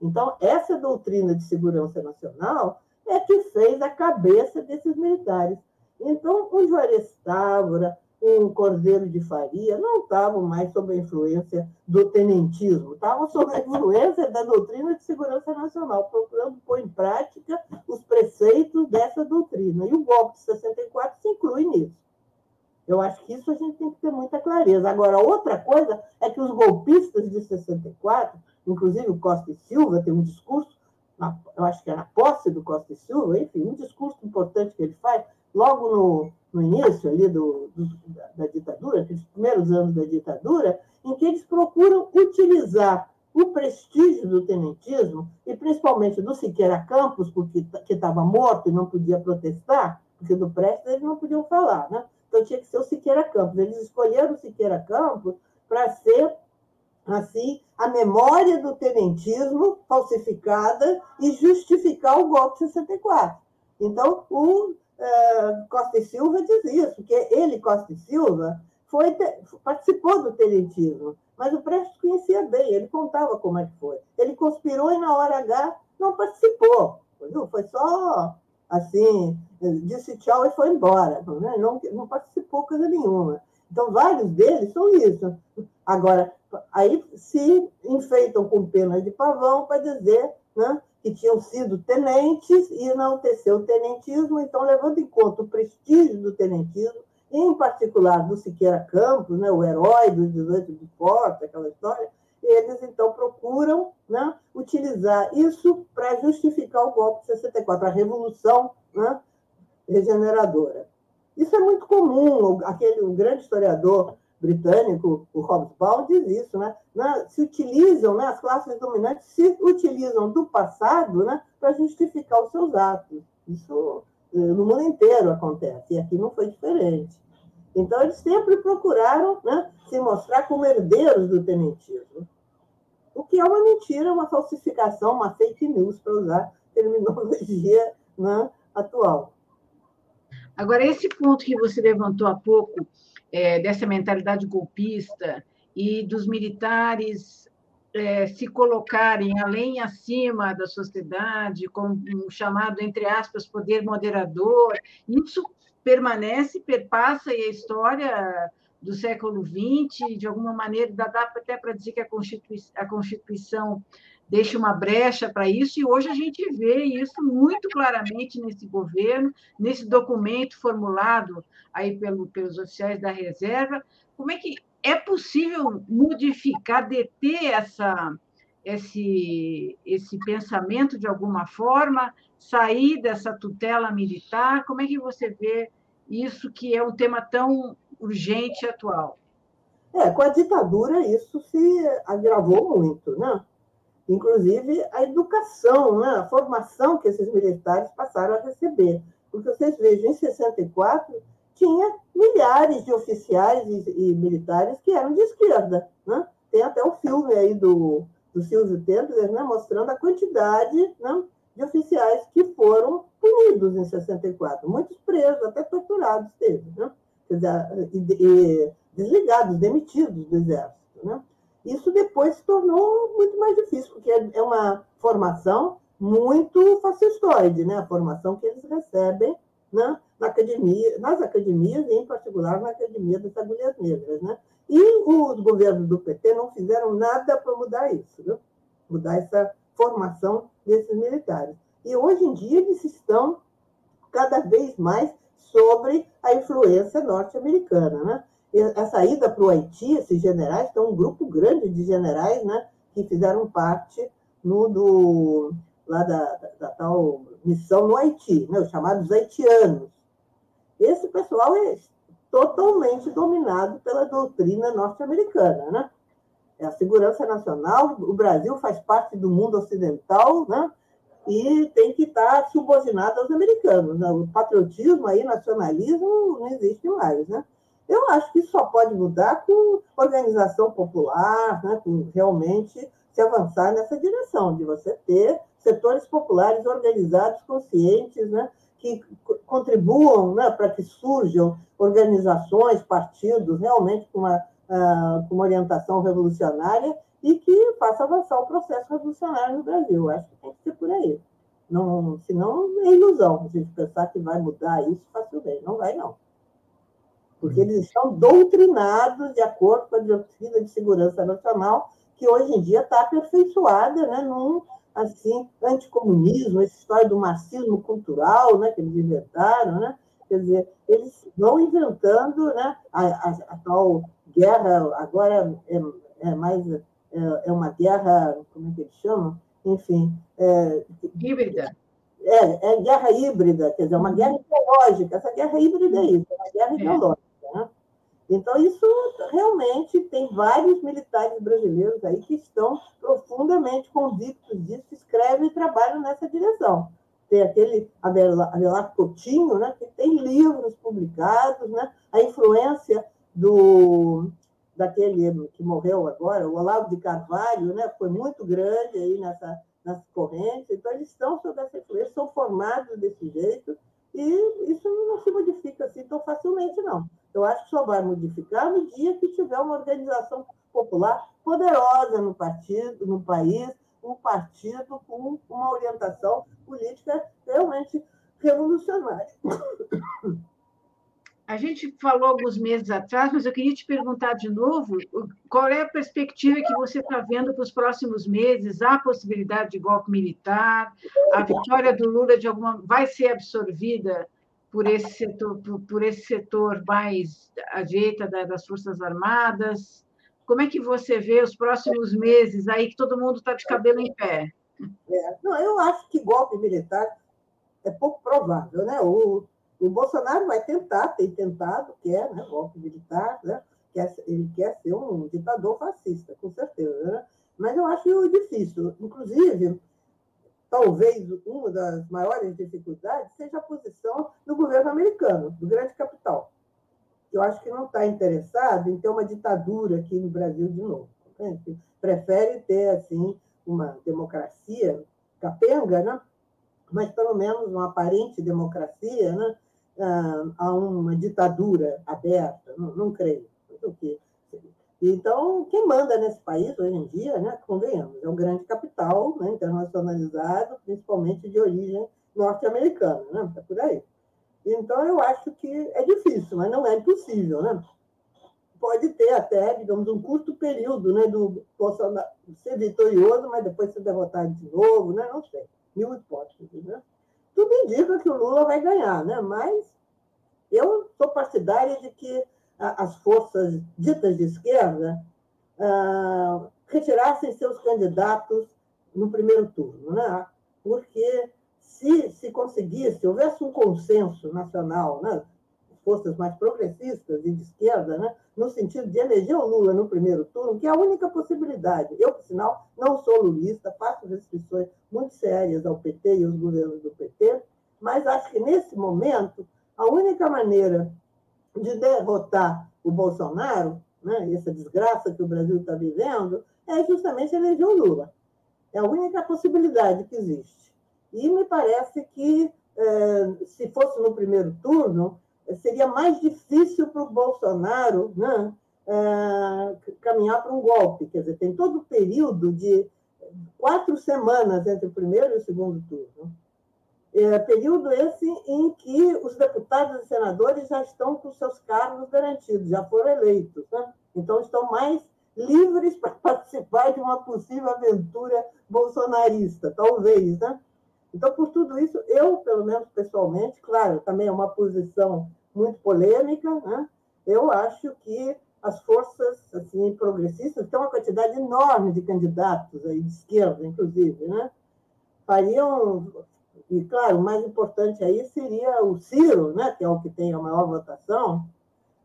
[0.00, 5.58] Então, essa doutrina de segurança nacional é que fez a cabeça desses militares.
[6.00, 12.08] Então, o Juarez Távora, um Cordeiro de Faria, não estavam mais sob a influência do
[12.10, 18.00] tenentismo, estavam sob a influência da doutrina de segurança nacional, procurando pôr em prática os
[18.02, 19.86] preceitos dessa doutrina.
[19.86, 22.02] E o golpe de 64 se inclui nisso.
[22.86, 24.88] Eu acho que isso a gente tem que ter muita clareza.
[24.88, 30.12] Agora, outra coisa é que os golpistas de 64, inclusive o Costa e Silva, tem
[30.12, 30.78] um discurso,
[31.56, 34.82] eu acho que é na posse do Costa e Silva, enfim, um discurso importante que
[34.82, 35.24] ele faz,
[35.54, 37.88] logo no, no início ali do, do,
[38.36, 44.44] da, ditadura, aqueles primeiros anos da ditadura, em que eles procuram utilizar o prestígio do
[44.44, 50.34] tenentismo, e principalmente do Siqueira Campos, porque que estava morto e não podia protestar, porque
[50.34, 52.04] do Prestes eles não podiam falar, né?
[52.28, 53.58] Então tinha que ser o Siqueira Campos.
[53.58, 55.34] Eles escolheram o Siqueira Campos
[55.68, 56.34] para ser
[57.06, 63.36] assim a memória do tenentismo falsificada e justificar o golpe de 64.
[63.80, 69.16] Então, o uh, Costa e Silva diz isso, porque ele, Costa e Silva, foi,
[69.64, 73.98] participou do tenentismo, mas o Prestes conhecia bem, ele contava como é que foi.
[74.18, 77.00] Ele conspirou e, na hora H, não participou.
[77.20, 77.46] Viu?
[77.46, 78.36] Foi só,
[78.68, 81.22] assim, disse tchau e foi embora.
[81.40, 81.56] Né?
[81.58, 83.40] Não, não participou coisa nenhuma.
[83.70, 85.34] Então, vários deles são isso.
[85.86, 86.32] Agora,
[86.72, 92.88] aí se enfeitam com penas de pavão para dizer né, que tinham sido tenentes e
[92.88, 97.00] enaltecer o tenentismo, então, levando em conta o prestígio do tenentismo,
[97.30, 102.08] em particular do Siqueira Campos, né, o herói dos 18 de Porta, aquela história,
[102.42, 109.20] eles então procuram né, utilizar isso para justificar o golpe de 64, a revolução né,
[109.88, 110.88] regeneradora.
[111.36, 116.74] Isso é muito comum, aquele o grande historiador britânico, o Hobsbawm, diz isso, né?
[117.28, 122.74] Se utilizam, né, as classes dominantes se utilizam do passado né, para justificar os seus
[122.74, 123.22] atos.
[123.46, 124.02] Isso
[124.34, 127.16] eh, no mundo inteiro acontece, e aqui não foi diferente.
[127.74, 132.28] Então, eles sempre procuraram né, se mostrar como herdeiros do tenentismo.
[133.14, 139.32] O que é uma mentira, uma falsificação, uma fake news, para usar terminologia né, atual.
[140.56, 142.86] Agora, esse ponto que você levantou há pouco,
[143.32, 145.42] é, dessa mentalidade golpista
[145.74, 147.48] e dos militares
[147.94, 154.72] é, se colocarem além e acima da sociedade, como um chamado, entre aspas, poder moderador,
[155.08, 155.44] isso
[155.82, 158.50] permanece, perpassa e a história
[158.80, 163.84] do século XX, de alguma maneira, dá até para dizer que a Constituição, a Constituição
[164.32, 169.30] deixa uma brecha para isso, e hoje a gente vê isso muito claramente nesse governo,
[169.60, 173.84] nesse documento formulado aí pelo, pelos oficiais da reserva.
[174.16, 178.18] Como é que é possível modificar, deter essa,
[178.64, 184.64] esse, esse pensamento de alguma forma, sair dessa tutela militar?
[184.64, 185.68] Como é que você vê
[186.08, 189.18] isso que é um tema tão urgente atual?
[189.94, 193.44] É, com a ditadura isso se agravou muito, né?
[194.12, 196.08] Inclusive a educação, né?
[196.08, 199.02] a formação que esses militares passaram a receber.
[199.30, 201.14] Porque vocês vejam, em 64
[201.54, 205.88] tinha milhares de oficiais e, e militares que eram de esquerda.
[206.06, 206.26] Né?
[206.50, 209.42] Tem até um filme aí do, do Silvio Tendler, né?
[209.42, 211.24] mostrando a quantidade né?
[211.56, 214.68] de oficiais que foram punidos em 64.
[214.68, 216.64] Muitos presos, até torturados teve.
[216.76, 216.90] Né?
[217.30, 220.76] E, e desligados, demitidos do exército.
[221.02, 221.18] Né?
[221.64, 227.76] Isso depois se tornou muito mais difícil, porque é uma formação muito fascistoide, né?
[227.76, 229.36] a formação que eles recebem
[229.72, 229.98] né?
[230.18, 234.20] na academia, nas academias, em particular na Academia das Agulhas Negras.
[234.20, 234.36] Né?
[234.68, 238.38] E os governos do PT não fizeram nada para mudar isso, viu?
[238.88, 241.56] mudar essa formação desses militares.
[241.84, 243.40] E hoje em dia eles estão
[244.10, 248.04] cada vez mais sobre a influência norte-americana.
[248.04, 248.24] Né?
[248.52, 253.02] Essa ida para o Haiti, esses generais, tem um grupo grande de generais né, que
[253.04, 254.10] fizeram parte
[254.44, 255.52] no, do,
[255.86, 259.88] lá da, da, da tal missão no Haiti, né, os chamados haitianos.
[260.78, 261.78] Esse pessoal é
[262.30, 265.90] totalmente dominado pela doutrina norte-americana, né?
[266.58, 270.70] É a segurança nacional, o Brasil faz parte do mundo ocidental, né?
[271.26, 273.98] E tem que estar subordinado aos americanos.
[273.98, 274.10] Né?
[274.10, 277.44] O patriotismo aí, nacionalismo, não existe mais, né?
[277.88, 281.80] Eu acho que isso só pode mudar com organização popular, né?
[281.84, 288.50] com realmente se avançar nessa direção, de você ter setores populares organizados, conscientes, né?
[288.78, 289.00] que
[289.46, 296.96] contribuam né, para que surjam organizações, partidos, realmente com uma, uh, com uma orientação revolucionária
[297.22, 300.10] e que faça avançar o processo revolucionário no Brasil.
[300.10, 301.20] Acho que tem que ser por aí.
[301.70, 305.64] Não, senão é ilusão a gente pensar que vai mudar isso facilmente.
[305.64, 306.16] Não vai, não.
[307.42, 312.60] Porque eles estão doutrinados de acordo com a doutrina de segurança nacional, que hoje em
[312.60, 314.62] dia está aperfeiçoada né, num
[314.94, 319.98] assim, anticomunismo, essa história do marxismo cultural, né, que eles inventaram, né?
[320.28, 325.82] Quer dizer, eles vão inventando, né, a, a, a tal guerra, agora é,
[326.20, 326.80] é mais, é,
[327.44, 329.36] é, uma guerra, como é que eles chamam?
[329.64, 330.16] Enfim...
[330.38, 330.84] É,
[331.20, 331.74] híbrida.
[332.24, 335.16] É, é guerra híbrida, quer dizer, uma guerra ideológica.
[335.16, 336.74] Essa guerra híbrida é isso, é uma guerra é.
[336.76, 337.31] ideológica.
[337.54, 337.68] Né?
[338.30, 338.86] Então, isso
[339.30, 346.28] realmente tem vários militares brasileiros aí que estão profundamente convictos disso, escrevem e trabalham nessa
[346.28, 346.88] direção.
[347.28, 353.04] Tem aquele Abelardo Coutinho, né, que tem livros publicados, né, a influência
[353.34, 354.30] do
[354.74, 360.02] daquele que morreu agora, o Olavo de Carvalho, né, foi muito grande aí nessa, nessa
[360.14, 360.72] corrente.
[360.72, 363.76] Então, eles estão sob essa influência, são formados desse jeito,
[364.14, 367.06] e isso não se modifica assim tão facilmente, não.
[367.34, 372.34] Eu acho que só vai modificar no dia que tiver uma organização popular poderosa no
[372.34, 373.70] partido, no país,
[374.02, 378.02] um partido com uma orientação política realmente
[378.40, 379.28] revolucionária.
[381.46, 384.96] A gente falou alguns meses atrás, mas eu queria te perguntar de novo
[385.48, 388.80] qual é a perspectiva que você está vendo para os próximos meses?
[388.80, 390.92] Há possibilidade de golpe militar?
[391.32, 394.26] A vitória do Lula de alguma vai ser absorvida
[394.72, 400.02] por esse setor, por, por esse setor mais à direita das Forças Armadas?
[400.46, 404.00] Como é que você vê os próximos meses aí que todo mundo está de cabelo
[404.00, 404.50] em pé?
[405.10, 407.06] É, não, eu acho que golpe militar
[407.84, 408.98] é pouco provável, né?
[409.00, 409.44] O,
[409.78, 413.62] o Bolsonaro vai tentar, tem tentado, quer, né, golpe militar, né?
[413.92, 417.24] Quer, ele quer ser um ditador fascista, com certeza, né?
[417.58, 418.94] Mas eu acho difícil.
[418.98, 419.78] Inclusive,
[420.72, 426.50] talvez uma das maiores dificuldades seja a posição do governo americano, do grande capital.
[427.30, 431.10] Eu acho que não está interessado em ter uma ditadura aqui no Brasil de novo.
[431.38, 431.58] Né?
[432.00, 435.04] Prefere ter assim uma democracia
[435.42, 436.18] capenga, né?
[436.90, 439.56] mas pelo menos uma aparente democracia, né?
[440.00, 443.46] Ah, a uma ditadura aberta, não, não creio.
[443.78, 444.18] Porque
[445.10, 449.50] então, quem manda nesse país hoje em dia, né, convenhamos, é o grande capital né,
[449.50, 452.06] internacionalizado, principalmente de origem
[452.36, 454.00] norte-americana, né, é por aí.
[454.64, 457.60] Então, eu acho que é difícil, mas não é impossível.
[457.62, 457.82] Né?
[458.78, 462.28] Pode ter até, digamos, um curto período né, do Bolsonaro
[462.62, 465.28] ser vitorioso, mas depois ser derrotado de novo, né?
[465.32, 465.64] não sei,
[465.96, 466.84] mil hipóteses.
[466.84, 467.02] Né?
[467.56, 469.40] Tudo indica que o Lula vai ganhar, né?
[469.40, 469.92] mas
[470.70, 472.44] eu sou partidária de que
[472.78, 475.22] as forças ditas de esquerda
[475.78, 478.68] ah, retirassem seus candidatos
[479.14, 480.46] no primeiro turno, né?
[480.82, 485.42] porque se, se conseguisse, houvesse um consenso nacional, né?
[486.04, 488.34] forças mais progressistas e de esquerda, né?
[488.56, 492.14] no sentido de eleger o Lula no primeiro turno, que é a única possibilidade.
[492.18, 497.00] Eu, por sinal, não sou lulista, faço restrições muito sérias ao PT e aos governos
[497.02, 497.62] do PT,
[498.00, 499.66] mas acho que, nesse momento,
[499.96, 501.12] a única maneira
[501.74, 507.86] de derrotar o Bolsonaro, né, essa desgraça que o Brasil está vivendo, é justamente eleger
[507.86, 508.32] o Lula.
[508.92, 510.92] É a única possibilidade que existe.
[511.32, 515.40] E me parece que, eh, se fosse no primeiro turno,
[515.80, 518.74] seria mais difícil para o Bolsonaro né,
[519.06, 521.26] eh, caminhar para um golpe.
[521.26, 523.06] Quer dizer, tem todo o período de
[523.78, 526.52] quatro semanas entre o primeiro e o segundo turno.
[527.34, 532.88] É, período esse em que os deputados e senadores já estão com seus cargos garantidos,
[532.88, 534.12] já foram eleitos, né?
[534.36, 535.22] então estão mais
[535.56, 540.58] livres para participar de uma possível aventura bolsonarista, talvez.
[540.58, 540.78] Né?
[541.32, 546.70] Então, por tudo isso, eu, pelo menos pessoalmente, claro, também é uma posição muito polêmica,
[546.80, 547.08] né?
[547.46, 553.28] eu acho que as forças assim, progressistas, têm uma quantidade enorme de candidatos aí, de
[553.28, 554.70] esquerda, inclusive, né?
[555.46, 556.26] fariam
[556.90, 560.52] e, claro, o mais importante aí seria o Ciro, né, que é o que tem
[560.52, 561.66] a maior votação,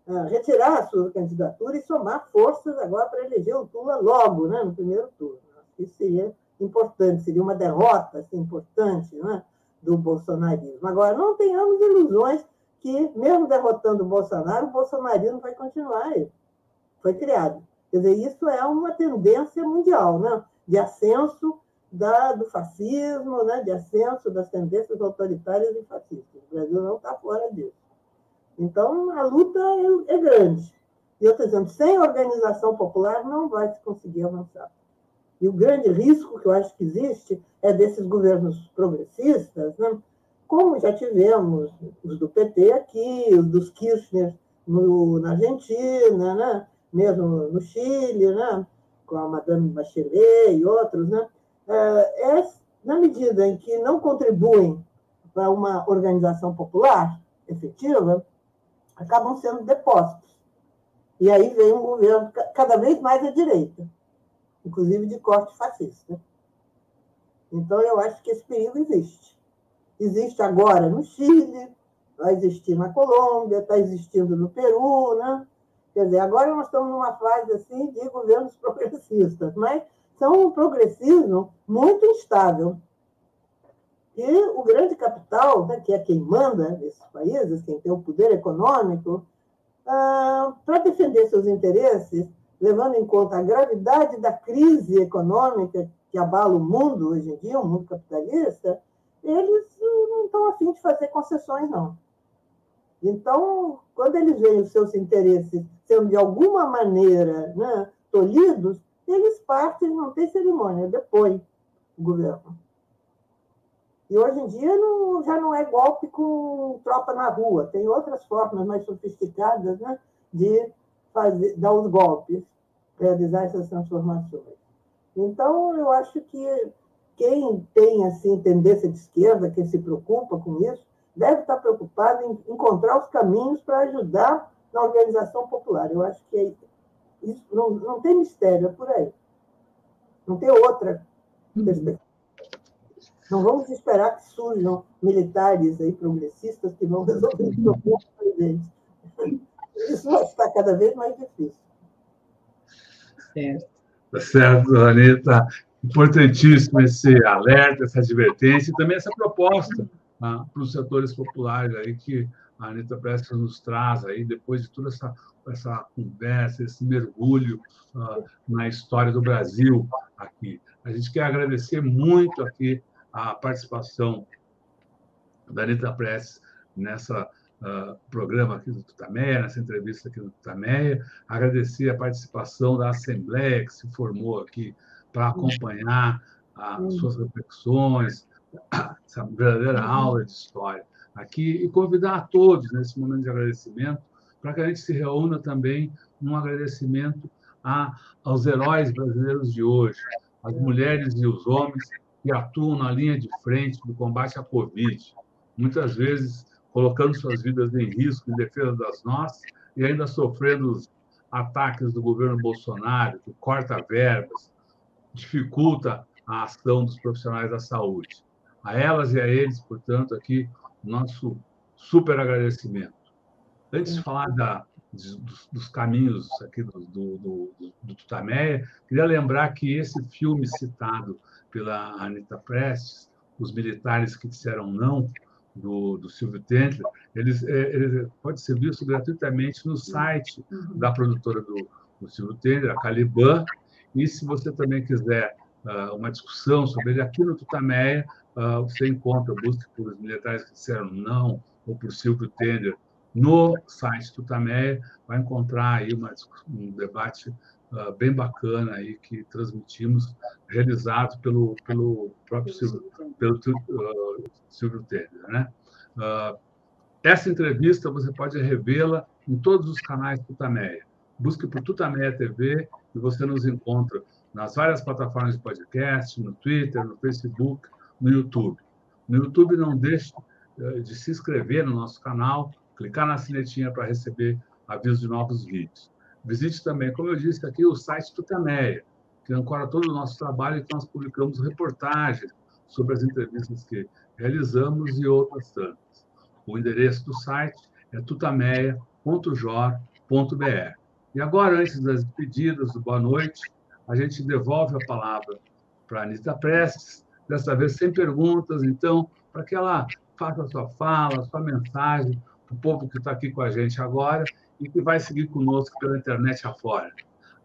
[0.05, 4.63] uh, retirar a sua candidatura e somar forças agora para eleger o Lula logo, né,
[4.63, 5.39] no primeiro turno.
[5.79, 9.43] Isso seria importante, seria uma derrota assim, importante né,
[9.81, 10.87] do bolsonarismo.
[10.87, 12.43] Agora, não tenhamos ilusões
[12.81, 16.29] que, mesmo derrotando o Bolsonaro, o bolsonarismo vai continuar aí.
[17.01, 17.61] Foi criado.
[17.91, 20.43] Quer dizer, isso é uma tendência mundial, né?
[20.67, 21.59] de ascenso
[21.91, 23.63] da, do fascismo, né?
[23.63, 26.41] de ascenso das tendências autoritárias e fascistas.
[26.51, 27.73] O Brasil não está fora disso.
[28.57, 30.73] Então, a luta é, é grande.
[31.19, 34.69] E eu estou dizendo, sem organização popular não vai se conseguir avançar.
[35.39, 39.97] E o grande risco que eu acho que existe é desses governos progressistas, né?
[40.47, 41.71] como já tivemos
[42.03, 44.33] os do PT aqui, os dos Kirchner
[44.67, 46.67] no, na Argentina, né?
[46.91, 48.65] mesmo no Chile, né?
[49.05, 51.27] com a Madame Bachelet e outros, né?
[51.67, 52.49] É, é
[52.83, 54.83] na medida em que não contribuem
[55.33, 58.25] para uma organização popular efetiva,
[58.95, 60.35] acabam sendo depostos.
[61.19, 63.87] E aí vem um governo cada vez mais à direita,
[64.65, 66.19] inclusive de corte fascista.
[67.51, 69.37] Então, eu acho que esse perigo existe.
[69.99, 71.71] Existe agora no Chile,
[72.17, 75.47] vai existir na Colômbia, está existindo no Peru, né?
[75.93, 79.83] Quer dizer, agora nós estamos numa fase assim de governos progressistas, mas
[80.19, 82.77] são um progressismo muito instável.
[84.15, 88.31] E o grande capital, né, que é quem manda nesses países, quem tem o poder
[88.31, 89.23] econômico,
[89.85, 92.27] ah, para defender seus interesses,
[92.59, 97.59] levando em conta a gravidade da crise econômica que abala o mundo hoje em dia,
[97.59, 98.79] o mundo capitalista,
[99.23, 101.95] eles não estão afim de fazer concessões, não.
[103.03, 109.89] Então, quando eles veem os seus interesses sendo de alguma maneira né, tolhidos, eles partem,
[109.89, 111.39] não tem cerimônia, depois
[111.97, 112.57] o governo.
[114.09, 118.23] E hoje em dia não, já não é golpe com tropa na rua, tem outras
[118.25, 119.99] formas mais sofisticadas né,
[120.31, 120.69] de
[121.13, 122.41] fazer, dar os golpes,
[122.99, 124.57] realizar essas transformações.
[125.15, 126.71] Então, eu acho que
[127.17, 132.53] quem tem assim tendência de esquerda, quem se preocupa com isso, deve estar preocupado em
[132.53, 135.91] encontrar os caminhos para ajudar na organização popular.
[135.91, 136.67] Eu acho que é isso
[137.51, 139.11] não, não tem mistério, é por aí.
[140.25, 141.05] Não tem outra
[143.29, 148.71] Não vamos esperar que surjam militares aí progressistas que vão resolver o problema presidente.
[149.75, 151.61] Isso vai estar cada vez mais difícil.
[153.33, 153.65] Certo.
[154.11, 155.47] Tá certo, Anitta.
[155.83, 159.87] Importantíssimo esse alerta, essa advertência e também essa proposta
[160.21, 162.27] ah, para os setores populares aí que
[162.59, 165.13] a Anitta Prestes nos traz aí, depois de toda essa,
[165.47, 167.59] essa conversa, esse mergulho
[167.95, 170.59] ah, na história do Brasil aqui.
[170.87, 172.81] A gente quer agradecer muito aqui
[173.11, 174.25] a participação
[175.51, 176.41] da Anitta Prestes
[176.77, 177.29] nessa
[177.61, 183.65] uh, programa aqui do Tutameia, nessa entrevista aqui do Tutameia, agradecer a participação da Assembleia
[183.65, 184.73] que se formou aqui
[185.11, 186.23] para acompanhar
[186.55, 188.25] as suas reflexões,
[189.05, 194.01] essa verdadeira aula de história aqui, e convidar a todos, nesse momento de agradecimento,
[194.41, 195.91] para que a gente se reúna também
[196.21, 197.29] num agradecimento
[197.61, 199.99] a, aos heróis brasileiros de hoje,
[200.47, 201.89] as mulheres e os homens
[202.23, 205.13] que atuam na linha de frente do combate à Covid,
[205.57, 209.41] muitas vezes colocando suas vidas em risco em defesa das nossas
[209.75, 210.89] e ainda sofrendo os
[211.29, 214.53] ataques do governo Bolsonaro, que corta verbas,
[215.13, 218.23] dificulta a ação dos profissionais da saúde.
[218.63, 220.49] A elas e a eles, portanto, aqui,
[220.81, 221.37] nosso
[221.75, 222.93] super agradecimento.
[223.73, 229.49] Antes de falar da, dos, dos, caminhos aqui do, do, do, do Tutameia, queria lembrar
[229.53, 231.19] que esse filme citado
[231.51, 233.09] pela Anita Prestes,
[233.39, 235.09] os militares que disseram não,
[235.55, 236.85] do, do Silvio Tendler,
[237.15, 240.77] eles, é, ele pode ser visto gratuitamente no site uhum.
[240.77, 241.67] da produtora do,
[241.99, 243.43] do Silvio Tendler, a Caliban,
[243.95, 245.35] e se você também quiser
[245.65, 248.05] uh, uma discussão sobre ele aqui no Tutameia,
[248.35, 252.75] uh, você encontra, busque por os militares que disseram não, ou por Silvio Tender,
[253.17, 256.13] no site Tutameia, vai encontrar aí uma,
[256.47, 257.33] um debate
[257.71, 260.15] uh, bem bacana aí que transmitimos,
[260.47, 262.83] realizado pelo, pelo próprio Silvio,
[263.17, 264.85] pelo, uh, Silvio.
[265.29, 265.51] Né?
[265.97, 266.37] Uh,
[267.03, 270.85] essa entrevista você pode revê-la em todos os canais Tutameia.
[271.17, 273.99] Busque por Tutameia TV e você nos encontra
[274.31, 277.67] nas várias plataformas de podcast, no Twitter, no Facebook,
[277.99, 278.59] no YouTube.
[279.09, 280.13] No YouTube, não deixe
[280.59, 285.43] eh, de se inscrever no nosso canal, clicar na sinetinha para receber avisos de novos
[285.43, 285.91] vídeos.
[286.23, 288.83] Visite também, como eu disse aqui, o site Tutameia,
[289.25, 292.31] que ancora todo o nosso trabalho e que nós publicamos reportagens
[292.67, 293.87] sobre as entrevistas que
[294.17, 296.05] realizamos e outras tantas.
[296.45, 300.77] O endereço do site é tutameia.jor.br.
[301.15, 303.41] E agora, antes das despedidas, do boa noite,
[303.87, 305.39] a gente devolve a palavra
[305.87, 309.87] para a Anitta Prestes, dessa vez sem perguntas, então, para que ela
[310.17, 312.21] faça a sua fala, a sua mensagem
[312.51, 314.23] o povo que está aqui com a gente agora
[314.59, 316.91] e que vai seguir conosco pela internet afora.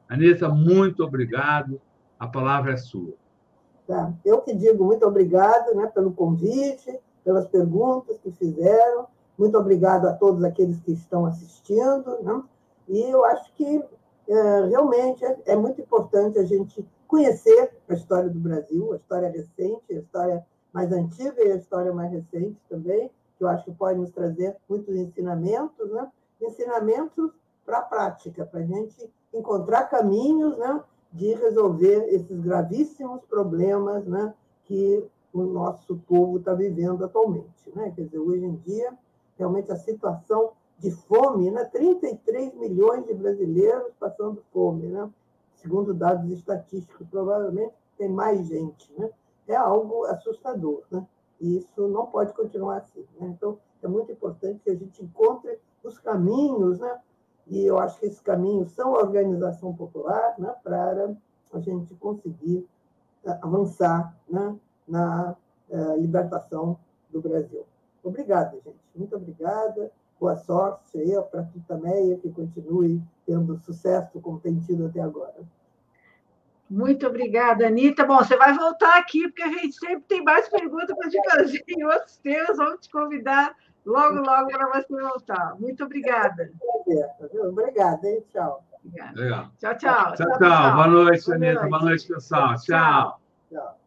[0.09, 1.81] Anitta, muito obrigado.
[2.19, 3.15] A palavra é sua.
[3.87, 4.13] Tá.
[4.25, 9.07] Eu que digo muito obrigado né, pelo convite, pelas perguntas que fizeram.
[9.39, 12.23] Muito obrigado a todos aqueles que estão assistindo.
[12.23, 12.43] Né?
[12.89, 13.83] E eu acho que
[14.29, 19.29] é, realmente é, é, muito importante a gente conhecer a história do Brasil, a história
[19.29, 23.11] recente, a história mais antiga e a história mais recente também,
[23.43, 26.09] que eu acho que pode nos trazer muitos ensinamentos, né?
[26.41, 27.33] ensinamentos
[27.67, 30.81] para a prática, para a gente encontrar caminhos né?
[31.13, 34.33] de resolver esses gravíssimos problemas né?
[34.65, 37.69] que o nosso povo está vivendo atualmente.
[37.75, 37.93] Né?
[37.97, 38.97] Quer dizer, hoje em dia,
[39.37, 41.65] realmente a situação de fome, né?
[41.65, 45.09] 33 milhões de brasileiros passando fome, né?
[45.55, 48.93] segundo dados estatísticos, provavelmente tem mais gente.
[48.99, 49.09] Né?
[49.47, 50.83] É algo assustador.
[50.91, 51.07] Né?
[51.43, 53.05] E isso não pode continuar assim.
[53.21, 53.35] Né?
[53.37, 57.01] Então, é muito importante que a gente encontre os caminhos, né?
[57.49, 60.55] e eu acho que esses caminhos são a organização popular né?
[60.63, 61.13] para
[61.53, 62.65] a gente conseguir
[63.25, 64.57] eh, avançar né?
[64.87, 65.37] na
[65.69, 66.79] uh, libertação
[67.11, 67.67] do Brasil.
[68.05, 68.79] Obrigada, gente.
[68.95, 69.91] Muito obrigada.
[70.21, 71.01] Boa sorte
[71.33, 75.43] para tu também, que continue tendo sucesso como tem tido até agora.
[76.73, 78.03] Muito obrigada, Anitta.
[78.03, 81.63] Bom, você vai voltar aqui, porque a gente sempre tem mais perguntas para te fazer
[81.69, 82.57] em outros temas.
[82.57, 83.55] Vamos te convidar
[83.85, 85.55] logo, logo para você voltar.
[85.61, 86.51] Muito obrigada.
[87.45, 88.25] Obrigada, hein?
[88.33, 88.65] Tchau.
[89.15, 89.51] Legal.
[89.59, 90.15] Tchau, tchau.
[90.15, 90.75] Tchau, tchau.
[90.75, 91.69] Boa noite, Anitta.
[91.69, 92.57] Boa noite, pessoal.
[92.57, 93.21] Tchau.
[93.51, 93.79] Tchau.